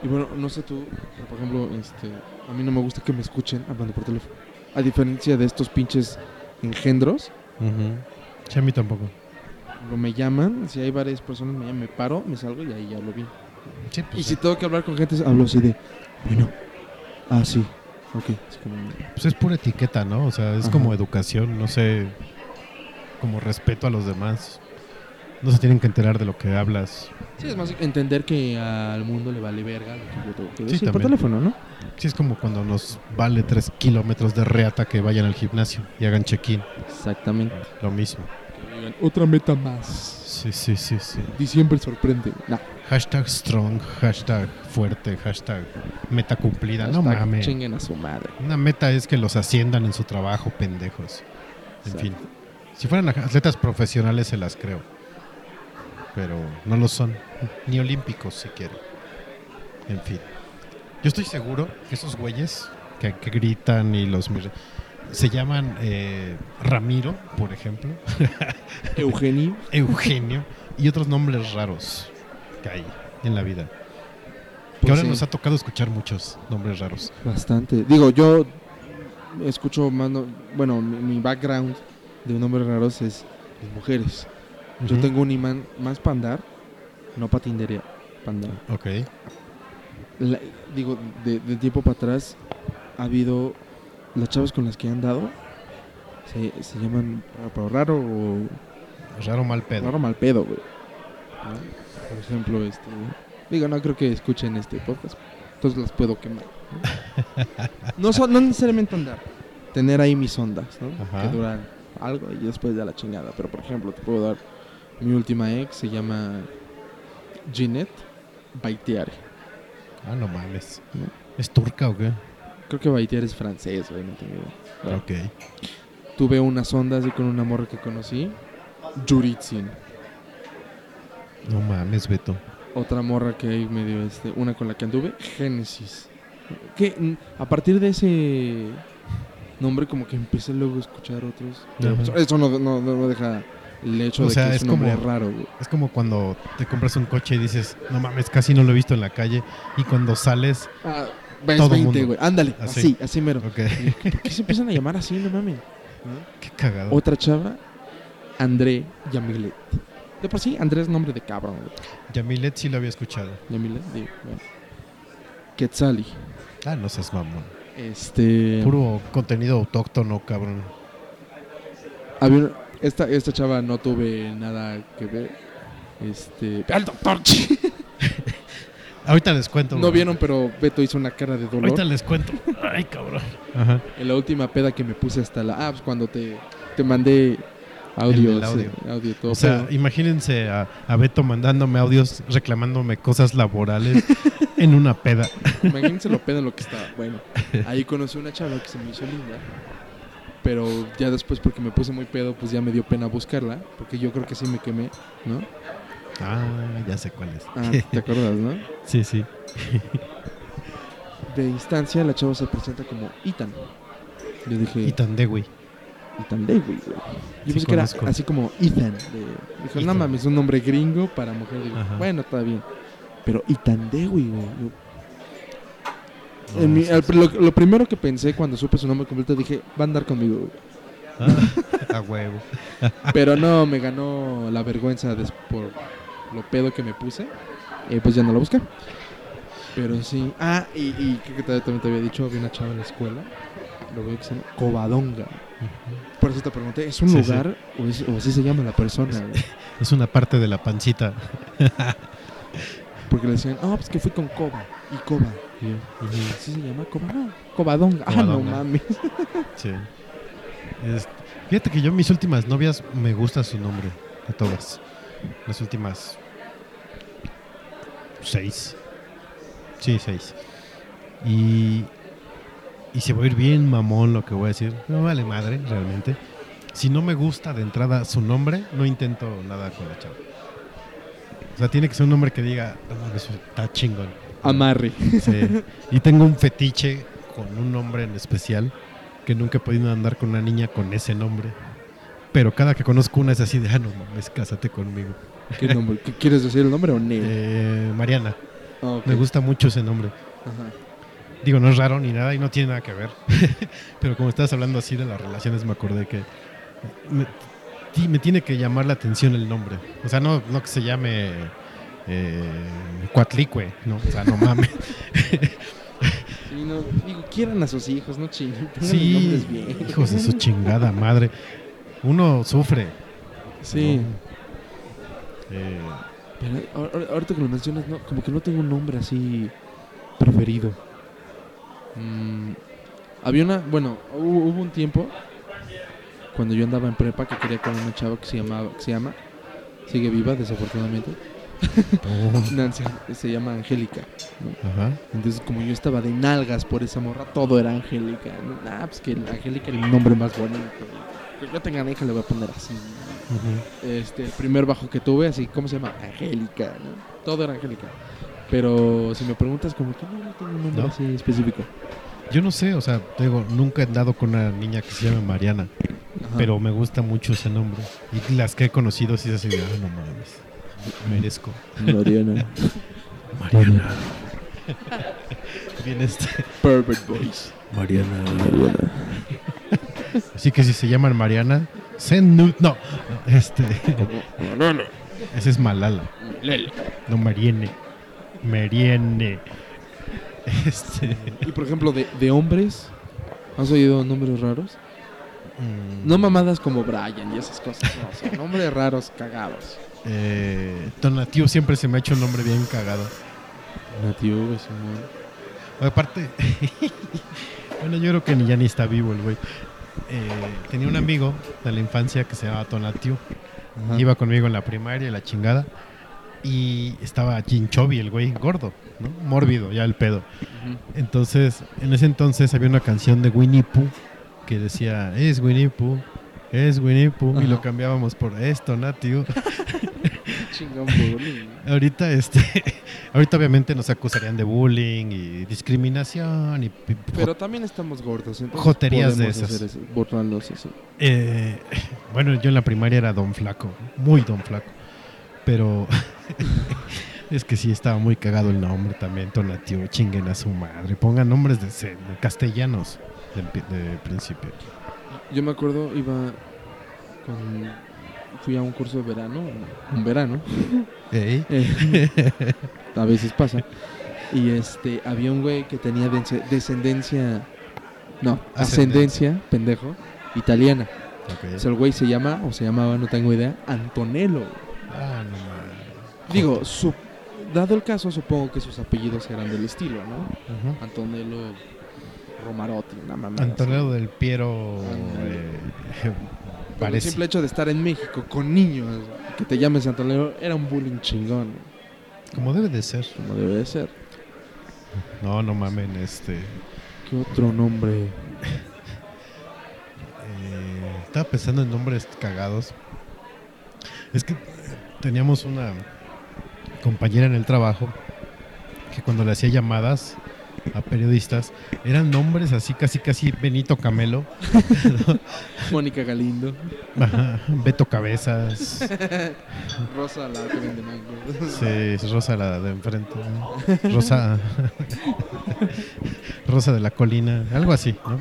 [0.02, 0.84] Y bueno, no sé tú,
[1.28, 2.06] por ejemplo, este,
[2.48, 4.34] a mí no me gusta que me escuchen hablando por teléfono.
[4.74, 6.18] A diferencia de estos pinches
[6.62, 7.98] engendros, Ujú.
[8.48, 9.08] Sí, a mí tampoco.
[9.96, 13.12] me llaman, si hay varias personas, me, llaman, me paro, me salgo y ahí hablo
[13.12, 13.28] bien.
[13.90, 15.74] Sí, Y pues, si tengo que hablar con gente, hablo así de,
[16.24, 16.48] bueno,
[17.28, 17.64] ah, sí,
[18.14, 18.30] ok.
[18.50, 18.76] Es como,
[19.14, 20.26] pues es pura etiqueta, ¿no?
[20.26, 20.70] O sea, es Ajá.
[20.72, 22.06] como educación, no sé.
[23.20, 24.60] Como respeto a los demás.
[25.42, 27.08] No se tienen que enterar de lo que hablas.
[27.38, 30.78] sí, es más entender que al mundo le vale verga lo que yo tengo que
[30.78, 31.54] Sí, por teléfono, ¿no?
[31.96, 36.04] Sí, es como cuando nos vale tres kilómetros de reata que vayan al gimnasio y
[36.04, 36.62] hagan check-in.
[36.86, 37.54] Exactamente.
[37.80, 38.24] Lo mismo.
[39.00, 39.86] Otra meta más.
[39.86, 41.20] Sí, sí, sí, sí.
[41.38, 42.32] Diciembre sorprende.
[42.46, 42.58] Nah,
[42.90, 45.64] Hashtag strong, hashtag fuerte, hashtag
[46.10, 46.88] meta cumplida.
[46.88, 47.46] no mames.
[47.46, 48.30] Chinguen a su madre.
[48.40, 51.22] Una meta es que los asciendan en su trabajo, pendejos.
[51.84, 52.00] En Exacto.
[52.00, 52.14] fin.
[52.76, 54.80] Si fueran atletas profesionales se las creo.
[56.16, 56.34] Pero
[56.64, 57.16] no lo son.
[57.68, 58.74] Ni olímpicos siquiera.
[59.88, 60.18] En fin.
[61.04, 62.68] Yo estoy seguro que esos güeyes
[62.98, 64.30] que, que gritan y los...
[64.32, 64.50] mir-
[65.12, 67.90] Se llaman eh, Ramiro, por ejemplo.
[68.96, 69.56] Eugenio.
[69.70, 70.44] Eugenio.
[70.76, 72.10] Y otros nombres raros
[72.62, 72.84] que hay
[73.24, 73.64] en la vida.
[73.64, 75.08] Que Pues ahora sí.
[75.08, 77.12] nos ha tocado escuchar muchos nombres raros.
[77.24, 77.84] Bastante.
[77.84, 78.46] Digo, yo
[79.44, 80.24] escucho más, no-
[80.56, 81.74] bueno, mi, mi background
[82.24, 83.24] de nombres raros es
[83.62, 84.26] las mujeres.
[84.86, 86.40] Yo tengo un imán más para andar,
[87.16, 87.82] no para tinderear,
[88.24, 88.50] para andar.
[88.70, 88.86] Ok.
[90.18, 90.40] La-
[90.74, 92.36] digo, de, de tiempo para atrás
[92.96, 93.52] ha habido
[94.14, 95.30] las chavas con las que han dado
[96.32, 97.22] se, se llaman
[97.54, 98.38] raro, raro o
[99.24, 99.84] Raro mal pedo.
[99.84, 100.58] raro mal pedo, güey.
[101.44, 101.79] ¿no?
[102.10, 102.82] Por ejemplo, este
[103.48, 105.16] digo, no creo que escuchen este podcast,
[105.54, 106.44] entonces las puedo quemar.
[107.96, 109.18] No, no, son- no necesariamente andar,
[109.74, 110.90] tener ahí mis ondas, ¿no?
[111.04, 111.22] Ajá.
[111.30, 111.60] Que duran
[112.00, 113.32] algo y después ya la chingada.
[113.36, 114.36] Pero por ejemplo, te puedo dar
[115.00, 116.40] mi última ex se llama
[117.52, 117.90] Ginette
[118.62, 119.12] Baitiare.
[120.06, 120.80] Ah, no mames.
[120.94, 121.06] ¿no?
[121.38, 122.10] ¿Es turca o qué?
[122.68, 124.54] Creo que Baitiare es francés, güey, no tengo idea.
[124.82, 125.10] Bueno, Ok.
[126.16, 128.30] Tuve unas ondas y con una morra que conocí,
[129.08, 129.70] Juritzin.
[131.50, 132.36] No mames, Beto.
[132.74, 136.08] Otra morra que hay medio, este, una con la que anduve, Génesis.
[136.76, 138.66] Que a partir de ese
[139.60, 141.66] nombre como que empecé luego a escuchar otros.
[141.78, 143.42] Pero, pues, eso no, no, no deja
[143.84, 145.46] el hecho O de sea, que es, es un nombre como- raro, güey.
[145.60, 148.74] Es como cuando te compras un coche y dices, no mames, casi no lo he
[148.74, 149.42] visto en la calle.
[149.76, 151.06] Y cuando sales, Ah,
[151.46, 152.06] ves Todo 20, mundo.
[152.14, 152.18] güey.
[152.20, 152.80] Ándale, Así.
[152.80, 153.40] así, así mero.
[153.40, 153.68] ¿Por qué
[154.30, 155.56] se empiezan a llamar así, no mames?
[156.40, 156.92] Qué cagado.
[156.94, 157.56] Otra chava,
[158.38, 159.52] André Yamilet.
[160.22, 161.70] De por sí, André es nombre de cabrón, güey.
[162.12, 163.30] Yamilet sí lo había escuchado.
[163.48, 164.40] Yamilet, digo, bueno.
[165.56, 166.04] Quetzali.
[166.66, 167.42] Ah, no seas mamón.
[167.76, 168.60] Este.
[168.62, 170.62] Puro contenido autóctono, cabrón.
[172.20, 172.50] Había una-
[172.82, 175.30] esta, esta chava no tuve nada que ver.
[176.02, 176.64] Este.
[176.72, 177.18] ¡Al doctor!
[179.06, 179.74] Ahorita les cuento.
[179.76, 179.92] no güey.
[179.94, 181.64] vieron, pero Beto hizo una cara de dolor.
[181.64, 182.32] Ahorita les cuento.
[182.62, 183.22] Ay, cabrón.
[183.54, 183.80] Ajá.
[183.98, 185.66] En la última peda que me puse hasta la.
[185.66, 186.36] Ah, pues cuando te,
[186.76, 187.38] te mandé
[187.96, 188.70] El audio.
[188.88, 189.74] audio todo O sea, pedo.
[189.74, 194.04] imagínense a, a Beto mandándome audios reclamándome cosas laborales
[194.56, 195.28] en una peda.
[195.62, 196.84] Imagínense lo pedo en lo que estaba.
[196.96, 197.18] Bueno,
[197.66, 199.36] ahí conocí una chava que se me hizo linda.
[200.42, 200.66] Pero
[200.98, 203.58] ya después, porque me puse muy pedo, pues ya me dio pena buscarla.
[203.76, 204.88] Porque yo creo que sí me quemé,
[205.26, 205.42] ¿no?
[206.22, 206.42] Ah,
[206.88, 207.44] ya sé cuál es.
[207.54, 208.54] Ah, ¿te acuerdas, no?
[208.86, 209.24] Sí, sí.
[211.36, 213.52] De instancia, la chava se presenta como Ethan.
[214.46, 215.44] Yo dije, Y tan de, güey.
[216.20, 216.78] Ethan David, güey.
[216.78, 216.92] Yo
[217.46, 218.06] Sí, pensé que era conozco.
[218.06, 218.92] así como Ethan.
[218.92, 219.98] de- dijo, no Ethan.
[219.98, 221.62] mames, un nombre gringo para mujer.
[221.62, 222.62] Digo, bueno, está bien.
[223.24, 224.24] Pero Ethan David, güey.
[224.26, 224.70] yo-
[226.56, 227.12] No, en mi- sí, al- sí.
[227.12, 230.36] lo, lo primero que pensé cuando supe su nombre completo, dije, va a andar conmigo,
[230.38, 230.50] güey.
[231.20, 231.36] Ah,
[231.96, 232.40] a huevo.
[233.14, 235.70] Pero no, me ganó la vergüenza des- por
[236.34, 237.26] lo pedo que me puse.
[237.88, 238.60] Y pues ya no lo busqué.
[239.76, 240.32] Pero sí.
[240.40, 242.82] Ah, y, y creo que te- también te había dicho, había una chava en la
[242.84, 243.22] escuela.
[243.94, 245.26] Lo veo que se llama Covadonga.
[246.20, 247.30] Por eso te pregunté, ¿es un Sí, sí.
[247.30, 249.10] lugar O, es- o así se llama la persona?
[249.80, 251.12] Es una parte de la pancita.
[253.10, 254.64] Porque le decían, no, pues que fui con Coba.
[254.92, 255.26] Y Coba.
[255.60, 255.76] Y yo,
[256.36, 257.12] ¿Así se llama Coba?
[257.12, 258.04] No, Covadonga.
[258.06, 258.82] Ah, no mames.
[259.56, 259.70] Sí.
[260.86, 261.08] Es-
[261.48, 263.88] fíjate que yo mis últimas novias me gusta su nombre.
[264.28, 264.80] De todas.
[265.46, 266.16] Las últimas
[268.22, 268.76] seis.
[269.80, 270.34] Sí, seis.
[271.24, 271.84] Y,
[272.94, 274.72] y se va a ir bien mamón lo que voy a decir.
[274.88, 276.16] No vale madre, realmente.
[276.72, 280.14] Si no me gusta de entrada su nombre, no intento nada con la chava.
[281.54, 284.08] O sea, tiene que ser un nombre que diga, "No mames, está chingón.
[284.42, 284.92] Amarre.
[285.20, 285.62] Sí.
[285.90, 288.72] Y tengo un fetiche con un nombre en especial
[289.26, 291.50] que nunca he podido andar con una niña con ese nombre.
[292.32, 295.10] Pero cada que conozco una es así de, ah, no mames, cásate conmigo.
[295.58, 295.98] ¿Qué nombre?
[295.98, 297.20] ¿Qué quieres decir el nombre o Nel?
[297.24, 298.34] Eh, Mariana,
[298.82, 300.08] Ah, me gusta mucho ese nombre.
[300.46, 300.70] Ajá.
[301.44, 303.08] Digo, no es raro ni nada y no tiene nada que ver.
[304.00, 306.22] Pero como estabas hablando así de las relaciones, me acordé que
[307.10, 307.26] me,
[307.94, 309.76] ti- me tiene que llamar la atención el nombre.
[310.04, 311.30] O sea, no, no que se llame
[312.06, 312.42] eh,
[313.12, 313.96] Cuatlicue, ¿no?
[313.96, 314.70] O sea, no mames.
[316.50, 318.68] Sí, no, digo, quieran a sus hijos, no chinguen.
[318.80, 319.86] Sí, bien.
[319.88, 321.30] hijos de su chingada madre.
[322.02, 322.88] Uno sufre.
[323.62, 324.00] Sí.
[325.52, 325.78] Eh,
[326.40, 329.48] Pero ahorita que lo mencionas, no, como que no tengo un nombre así
[330.18, 330.72] preferido.
[331.96, 332.52] Mm,
[333.22, 335.08] había una, bueno, hubo, hubo un tiempo
[336.36, 338.90] cuando yo andaba en prepa que quería con una chava que se llamaba, que se
[338.92, 339.12] llama,
[339.86, 341.10] sigue viva desafortunadamente,
[342.52, 344.02] Nancy, se llama Angélica.
[344.40, 344.70] ¿no?
[344.70, 344.92] ajá.
[345.12, 348.30] Entonces como yo estaba de nalgas por esa morra, todo era Angélica.
[348.46, 348.70] ¿no?
[348.70, 350.86] Ah, pues que Angélica era el nombre más bonito.
[351.38, 352.74] Que yo tenga hija le voy a poner así.
[353.82, 355.92] Este, el primer bajo que tuve, así, ¿cómo se llama?
[356.02, 357.24] Angélica, ¿no?
[357.24, 357.86] Todo era Angélica.
[358.50, 360.88] Pero si me preguntas, como que no, no tengo un nombre ¿No?
[360.88, 361.62] así específico.
[362.32, 365.06] Yo no sé, o sea, te digo, nunca he andado con una niña que se
[365.06, 365.66] llama Mariana,
[366.20, 366.34] Ajá.
[366.36, 367.82] pero me gusta mucho ese nombre.
[368.12, 370.40] Y las que he conocido sí es así ah, no mames,
[371.10, 371.50] merezco.
[371.84, 372.46] Mariana.
[373.40, 373.88] Mariana.
[375.84, 376.26] Bien este.
[376.62, 377.50] Perfect Voice.
[377.74, 378.24] Mariana.
[380.34, 382.54] Así que si se llaman Mariana, send.
[382.60, 382.76] No,
[383.26, 383.64] este.
[385.36, 386.02] Ese es Malala.
[387.08, 387.70] No, Mariene.
[388.42, 389.38] Mariene.
[390.66, 391.16] Este,
[391.46, 392.88] Y por ejemplo, de, de hombres,
[393.56, 394.72] ¿has oído nombres raros?
[395.58, 397.90] mm, No mamadas como Brian y esas cosas,
[398.32, 399.78] no, nombres raros cagados.
[400.06, 400.90] eh,
[401.46, 403.06] siempre se me ha hecho un nombre bien cagado.
[404.04, 405.00] Nativo, güey, Simón.
[405.80, 406.28] Aparte,
[407.80, 409.36] bueno, yo creo que ni ya ni está vivo el güey.
[410.10, 410.20] Eh,
[410.70, 411.32] tenía un amigo
[411.64, 412.66] de la infancia que se llamaba.
[412.70, 413.98] Ajá.
[414.00, 415.66] Iba conmigo en la primaria y la chingada.
[416.42, 419.10] Y estaba Chinchobi, el güey gordo, ¿no?
[419.28, 420.22] Mórbido, ya el pedo.
[420.94, 423.88] Entonces, en ese entonces había una canción de Winnie Pooh
[424.46, 425.98] que decía, es Winnie Pooh,
[426.50, 429.24] es Winnie Pooh, y lo cambiábamos por esto, Tonatiuh.
[430.52, 431.46] Chingón bullying.
[431.68, 432.40] ahorita, este,
[433.12, 436.70] ahorita obviamente nos acusarían de bullying y discriminación y
[437.14, 439.52] Pero también estamos gordos, entonces Joterías de esas.
[439.52, 440.68] hacer eso.
[440.98, 441.56] Eh,
[442.12, 444.70] bueno, yo en la primaria era Don Flaco, muy Don Flaco.
[445.44, 445.86] Pero
[447.30, 450.96] es que sí estaba muy cagado el nombre también, Tonatiuh, chinguen a su madre.
[450.96, 452.98] Pongan nombres de, castellanos
[453.34, 453.42] de,
[453.76, 454.50] de principio.
[455.32, 456.32] Yo me acuerdo, iba
[457.26, 457.90] con...
[458.42, 459.42] Fui a un curso de verano,
[459.92, 460.40] un verano,
[461.12, 461.42] eh,
[462.96, 463.62] a veces pasa,
[464.32, 466.08] y este, había un güey que tenía
[466.48, 467.44] descendencia,
[468.22, 468.62] no, Ascendencia.
[469.32, 469.96] ascendencia, pendejo,
[470.36, 470.86] italiana.
[471.26, 471.54] ok.
[471.56, 474.44] O sea, el güey se llama, o se llamaba, no tengo idea, Antonello.
[474.90, 475.59] Ah, no.
[476.32, 476.94] Digo, su,
[477.52, 480.18] dado el caso, supongo que sus apellidos eran del estilo, ¿no?
[480.70, 480.84] Ujú.
[480.84, 481.52] Antonello
[482.44, 483.42] Romarotti, una mamada.
[483.44, 484.78] Antonio del Piero
[485.18, 485.60] eh,
[486.86, 489.02] el simple hecho de estar en México con niños,
[489.36, 491.52] que te llames Antonello, era un bullying chingón,
[492.34, 493.06] Como debe de ser.
[493.16, 493.88] como debe de ser.
[495.22, 496.38] No, no mamen, este.
[497.08, 498.08] ¿Qué otro nombre?
[500.42, 502.72] Eh, estaba pensando en nombres cagados.
[504.12, 504.34] Es que
[505.00, 505.72] teníamos una
[506.82, 507.88] compañera en el trabajo
[508.94, 510.16] que cuando le hacía llamadas
[510.74, 511.52] a periodistas
[511.84, 514.26] eran nombres así casi casi Benito Camelo,
[515.72, 516.54] Mónica Galindo.
[517.00, 518.80] ajá, Beto Cabezas,
[519.96, 521.04] Rosa, la que vende mango.
[521.48, 523.90] sí, es Rosa la de enfrente, ¿no?
[523.94, 524.38] Rosa
[526.46, 528.20] Rosa de la colina, algo así, ¿no?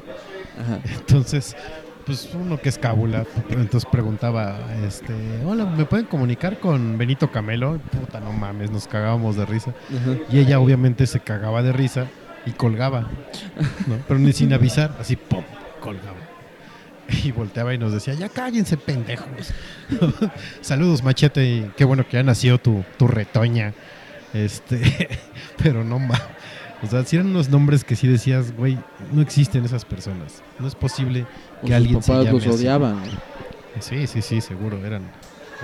[0.61, 0.79] Ajá.
[0.97, 1.55] Entonces,
[2.09, 5.13] pues uno que es cábula, entonces preguntaba, este,
[5.45, 7.77] hola, ¿me pueden comunicar con Benito Camelo?
[7.77, 9.75] Puta, no mames, nos cagábamos de risa.
[10.31, 12.07] Y ella obviamente se cagaba de risa
[12.47, 13.01] y colgaba,
[13.85, 13.97] ¿no?
[14.07, 15.43] Pero ni sin avisar, así, ¡pum!
[15.79, 16.17] colgaba.
[17.23, 19.53] Y volteaba y nos decía, ya cállense, pendejos.
[20.61, 23.75] Saludos, machete, y qué bueno que ya nació tu, tu retoña.
[24.33, 25.09] Este,
[25.61, 26.39] pero no mames.
[26.81, 28.77] O sea, si eran unos nombres que sí decías, güey,
[29.11, 30.41] no existen esas personas.
[30.59, 31.25] No es posible
[31.65, 33.01] que alguien se papás los odiaban.
[33.79, 34.83] Sí, sí, sí, seguro.
[34.85, 35.03] Eran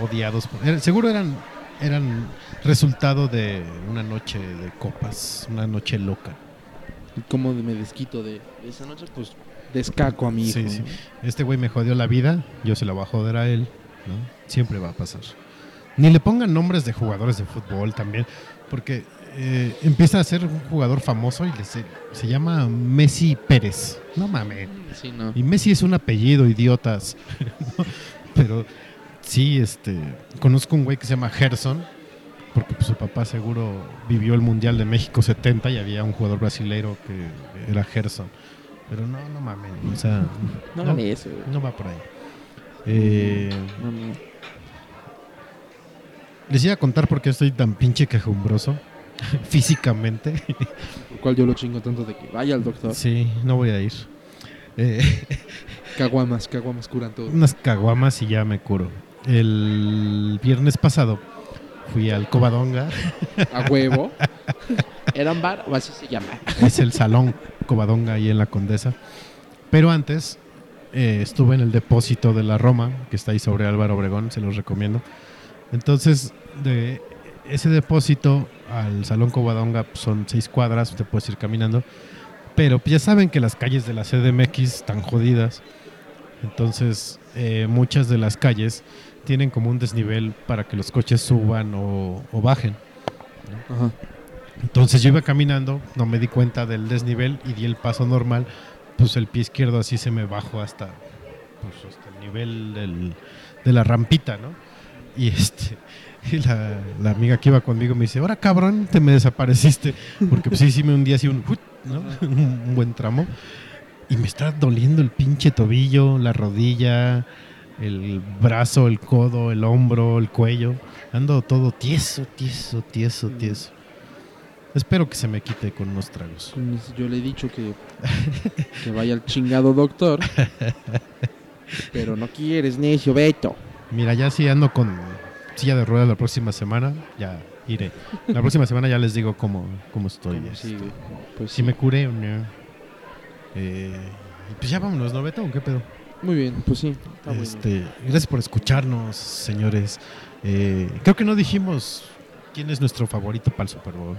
[0.01, 0.47] odiados.
[0.47, 1.35] por- era- seguro eran,
[1.81, 2.27] eran
[2.63, 6.31] resultado de una noche de copas, una noche loca.
[7.17, 9.05] ¿Y cómo me desquito de esa noche?
[9.13, 9.31] Pues
[9.73, 10.53] descaco a mi hijo.
[10.53, 10.83] Sí, sí.
[11.23, 13.61] Este güey me jodió la vida, yo se la voy a joder a él,
[14.07, 14.13] ¿no?
[14.47, 15.21] Siempre va a pasar.
[15.97, 18.25] Ni le pongan nombres de jugadores de fútbol también,
[18.69, 19.05] porque
[19.37, 21.83] eh, empieza a ser un jugador famoso y le se,
[22.13, 23.99] se llama Messi Pérez.
[24.15, 24.69] No mames.
[24.93, 25.33] Sí, no.
[25.35, 27.17] Y Messi es un apellido, idiotas.
[27.77, 27.85] ¿no?
[28.33, 28.65] Pero
[29.21, 29.97] sí, este,
[30.39, 31.83] conozco un güey que se llama Gerson,
[32.53, 33.73] porque pues, su papá seguro
[34.07, 38.27] vivió el Mundial de México 70 y había un jugador brasileiro que era Gerson.
[38.89, 40.25] Pero no, no mames, o sea,
[40.75, 41.29] No no, eso.
[41.51, 41.97] no va por ahí.
[42.85, 43.49] Eh,
[46.49, 48.77] les iba a contar por qué estoy tan pinche quejumbroso
[49.49, 50.33] físicamente.
[51.09, 52.93] Por cual yo lo chingo tanto de que vaya al doctor.
[52.93, 53.93] Sí, no voy a ir.
[54.77, 55.01] Eh,
[55.97, 57.27] Caguamas, caguamas curan todo.
[57.27, 58.89] unas caguamas y ya me curo.
[59.25, 61.17] El viernes pasado
[61.93, 62.89] fui al Covadonga,
[63.53, 64.11] A huevo.
[65.13, 66.27] ¿Eran bar o así se llama?
[66.61, 67.33] es el salón
[67.65, 68.93] Covadonga ahí en la Condesa.
[69.71, 70.37] Pero antes
[70.93, 74.41] eh, estuve en el depósito de la Roma, que está ahí sobre Álvaro Obregón, se
[74.41, 75.01] los recomiendo.
[75.71, 77.01] Entonces, de
[77.49, 81.83] ese depósito al salón Covadonga son seis cuadras, te puedes ir caminando.
[82.55, 85.61] Pero pues, ya saben que las calles de la CDMX están jodidas.
[86.43, 88.83] Entonces, eh, muchas de las calles
[89.25, 92.75] tienen como un desnivel para que los coches suban o, o bajen.
[93.69, 93.91] Ajá.
[94.61, 98.45] Entonces yo iba caminando, no me di cuenta del desnivel y di el paso normal,
[98.97, 100.89] pues el pie izquierdo así se me bajó hasta,
[101.61, 103.13] pues, hasta el nivel del-
[103.65, 104.53] de la rampita, ¿no?
[105.17, 105.77] Y este
[106.31, 109.93] y la, la amiga que iba conmigo me dice, ahora cabrón, te me desapareciste,
[110.29, 111.43] porque pues sí, sí me hundí así un,
[112.21, 113.25] un, un buen tramo,
[114.09, 117.25] y me está doliendo el pinche tobillo, la rodilla,
[117.79, 120.75] el brazo, el codo, el hombro, el cuello,
[121.11, 123.71] ando todo tieso, tieso, tieso, tieso.
[124.73, 126.53] Espero que se me quite con unos tragos.
[126.97, 127.73] Yo le he dicho que,
[128.83, 130.19] que vaya al chingado doctor.
[131.93, 133.55] Pero no quieres, necio, Beto.
[133.91, 134.99] Mira, ya si ando con
[135.55, 137.91] silla de ruedas la próxima semana, ya iré.
[138.27, 140.37] La próxima semana ya les digo cómo, cómo estoy.
[140.51, 140.77] Este, sí.
[141.37, 141.63] Pues si sí.
[141.63, 142.45] me curé o no.
[143.55, 143.95] Eh,
[144.59, 145.43] pues ya vámonos, ¿no, Beto?
[145.43, 145.81] ¿O ¿Qué pedo?
[146.21, 146.95] Muy bien, pues sí.
[147.41, 149.99] Este, gracias por escucharnos, señores.
[150.43, 152.03] Eh, creo que no dijimos
[152.53, 154.17] quién es nuestro favorito para el Super Bowl.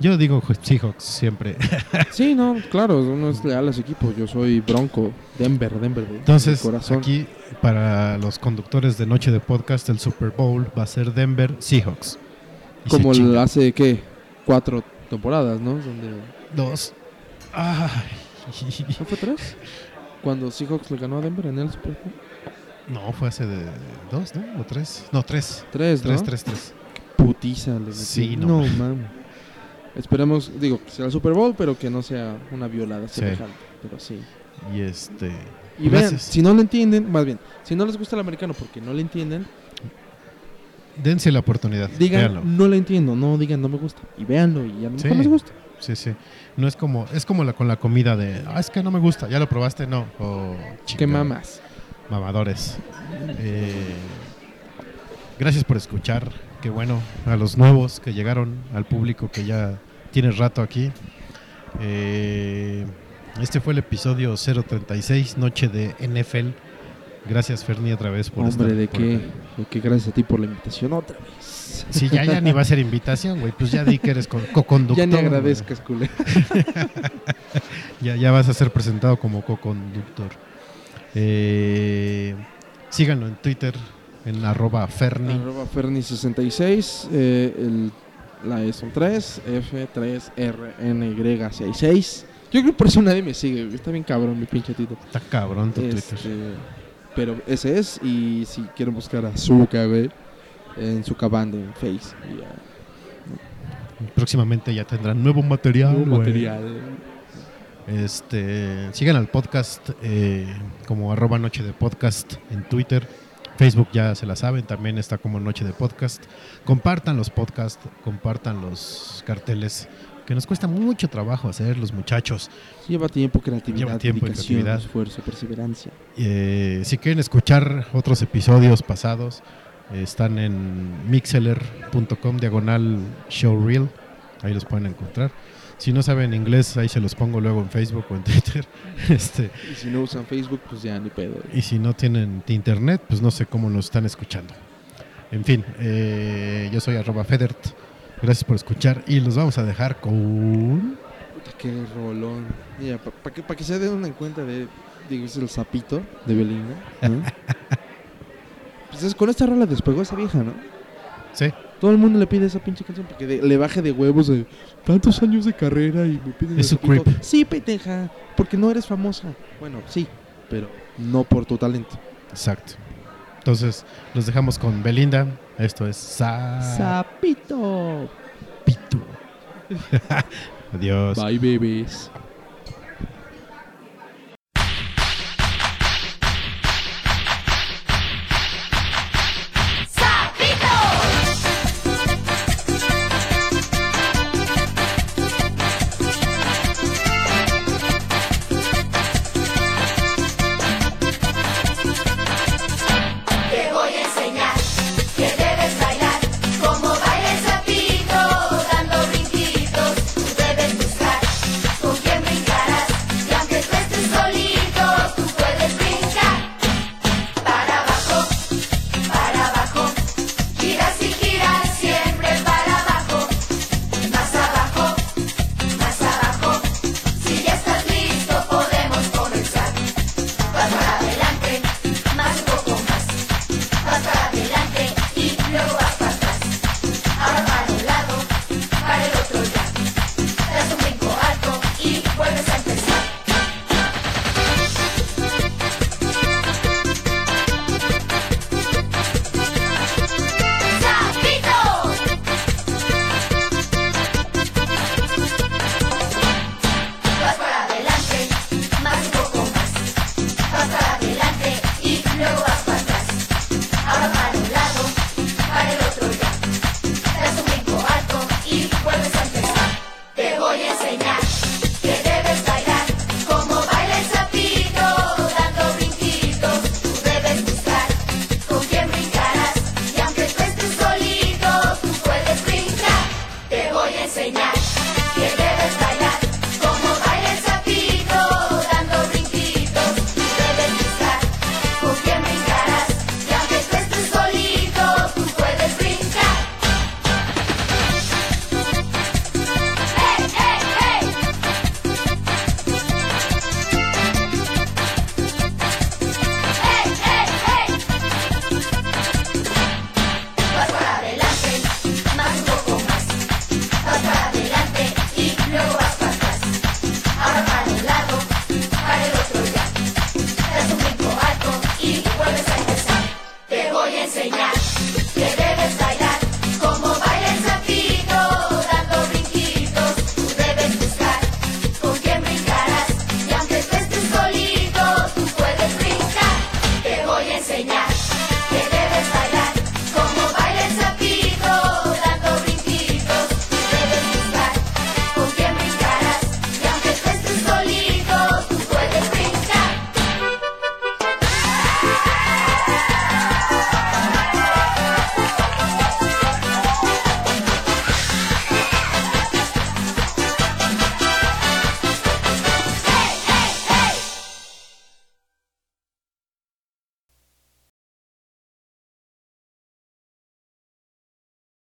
[0.00, 1.56] Yo digo Seahawks siempre.
[2.12, 4.12] Sí, no, claro, uno es leal a su equipo.
[4.16, 6.06] Yo soy Bronco, Denver, Denver.
[6.08, 6.98] de- Entonces, corazón.
[6.98, 7.26] aquí
[7.62, 12.18] para los conductores de Noche de Podcast, el Super Bowl va a ser Denver Seahawks.
[12.86, 14.00] Y se Como el- hace, ¿qué?
[14.46, 15.72] Cuatro temporadas, ¿no?
[15.74, 16.10] Donde...
[16.56, 16.92] Dos.
[17.52, 17.88] Ay.
[18.98, 19.56] ¿No fue tres?
[20.22, 22.14] Cuando Seahawks le ganó a Denver en el Super Bowl.
[22.88, 23.66] No, fue hace de
[24.10, 24.60] dos, ¿no?
[24.60, 25.04] ¿O tres?
[25.12, 25.64] No, tres.
[25.70, 26.08] Tres, ¿no?
[26.08, 26.74] Tres, tres, tres.
[27.16, 27.92] Putiza le.
[27.92, 28.96] Sí, no no.
[29.98, 33.20] Esperemos, digo, que sea el Super Bowl, pero que no sea una violada Sí.
[33.20, 33.54] semejante.
[33.82, 34.20] Pero sí.
[34.74, 35.26] Y este.
[35.78, 36.22] Y vean, Gracias.
[36.22, 39.02] si no lo entienden, más bien, si no les gusta el americano porque no le
[39.02, 39.46] entienden,
[41.02, 41.88] Dense la oportunidad.
[41.98, 42.42] digan, véanlo.
[42.44, 44.00] no le entiendo, no digan, no me gusta.
[44.16, 45.16] Y véanlo y a lo mejor Sí.
[45.16, 45.52] les gusta.
[45.78, 46.10] Sí, sí.
[46.56, 48.98] No es como, es como la, con la comida de, ah, es que no me
[48.98, 50.06] gusta, ya lo probaste, no.
[50.18, 51.12] O ¿Qué chingado.
[51.24, 51.60] mamas?
[52.10, 52.78] Mamadores.
[53.38, 53.72] Eh,
[55.38, 56.32] gracias por escuchar.
[56.60, 57.00] Qué bueno.
[57.26, 59.78] A los nuevos que llegaron, al público que ya
[60.10, 60.90] tiene rato aquí.
[61.80, 62.84] Eh,
[63.40, 66.48] este fue el episodio 036, Noche de NFL.
[67.28, 69.24] Gracias, Ferni, otra vez por Hombre, estar de por qué, acá.
[69.58, 71.84] de qué gracias a ti por la invitación otra vez.
[71.90, 73.52] Sí, ya, ya ni va a ser invitación, güey.
[73.52, 74.96] Pues ya di que eres co- co-conductor.
[74.96, 76.08] ya ni agradezcas, culé.
[78.00, 80.28] Ya, ya vas a ser presentado como co-conductor.
[81.16, 82.34] Eh,
[82.90, 83.74] síganlo en Twitter,
[84.24, 85.32] en arroba Ferni.
[85.34, 87.90] Arroba Ferni66, eh, el,
[88.44, 89.42] la E son 3,
[90.78, 92.24] F3RNY66.
[92.50, 94.96] Yo creo que por eso nadie me sigue, está bien cabrón mi pinche tito.
[95.04, 96.54] Está cabrón tu Este, Twitter.
[97.14, 100.10] pero ese es, y si quieren buscar a Zuka, güey,
[100.76, 102.14] en su banda en Face.
[102.32, 102.48] y ya,
[104.14, 105.92] Próximamente ya tendrán nuevo material.
[105.94, 106.80] nuevo material.
[107.86, 110.46] Este, sigan al podcast eh,
[110.86, 113.06] como arroba noche de podcast en Twitter.
[113.58, 116.22] Facebook ya se la saben, también está como Noche de Podcast.
[116.64, 119.88] Compartan los podcasts, compartan los carteles,
[120.26, 122.50] que nos cuesta mucho trabajo hacer los muchachos.
[122.86, 124.78] Lleva tiempo, creatividad, Lleva tiempo dedicación, creatividad.
[124.84, 125.90] esfuerzo, perseverancia.
[126.16, 129.42] Eh, si quieren escuchar otros episodios pasados,
[129.92, 132.98] eh, están en mixeler.com diagonal
[133.28, 133.88] showreel.
[134.42, 135.32] Ahí los pueden encontrar.
[135.78, 138.66] Si no saben inglés, ahí se los pongo luego en Facebook o en Twitter.
[139.08, 141.36] Este, Y si no usan Facebook, pues ya ni pedo.
[141.54, 144.52] y si no tienen internet, pues no sé cómo nos están escuchando.
[145.30, 147.58] En fin, eh, yo soy arroba Federt.
[148.20, 150.98] Gracias por escuchar y los vamos a dejar con...
[151.34, 152.46] Puta, qué rolón.
[152.80, 154.66] Mira, para que, pa' que se den una cuenta de,
[155.08, 156.74] digo, es el sapito de Belinda.
[157.02, 157.22] ¿no?
[158.90, 160.52] pues es- con esta rola despegó esa vieja, ¿no?
[161.32, 164.26] Sí, Todo el mundo le pide esa pinche canción porque de- le baje de huevos
[164.28, 164.46] de
[164.84, 167.04] tantos años de carrera y me piden Es sapito.
[167.04, 167.22] creep.
[167.22, 169.28] Sí, pendeja, porque no eres famosa.
[169.60, 170.06] Bueno, sí,
[170.50, 170.68] pero
[170.98, 171.98] no por tu talento.
[172.30, 172.74] exacto.
[173.38, 175.26] Entonces, los dejamos con Belinda.
[175.56, 176.60] Esto es Sa...
[176.60, 178.10] Sapito.
[178.64, 179.00] Pitu.
[180.74, 181.16] Adiós.
[181.22, 182.10] Bye, bebés.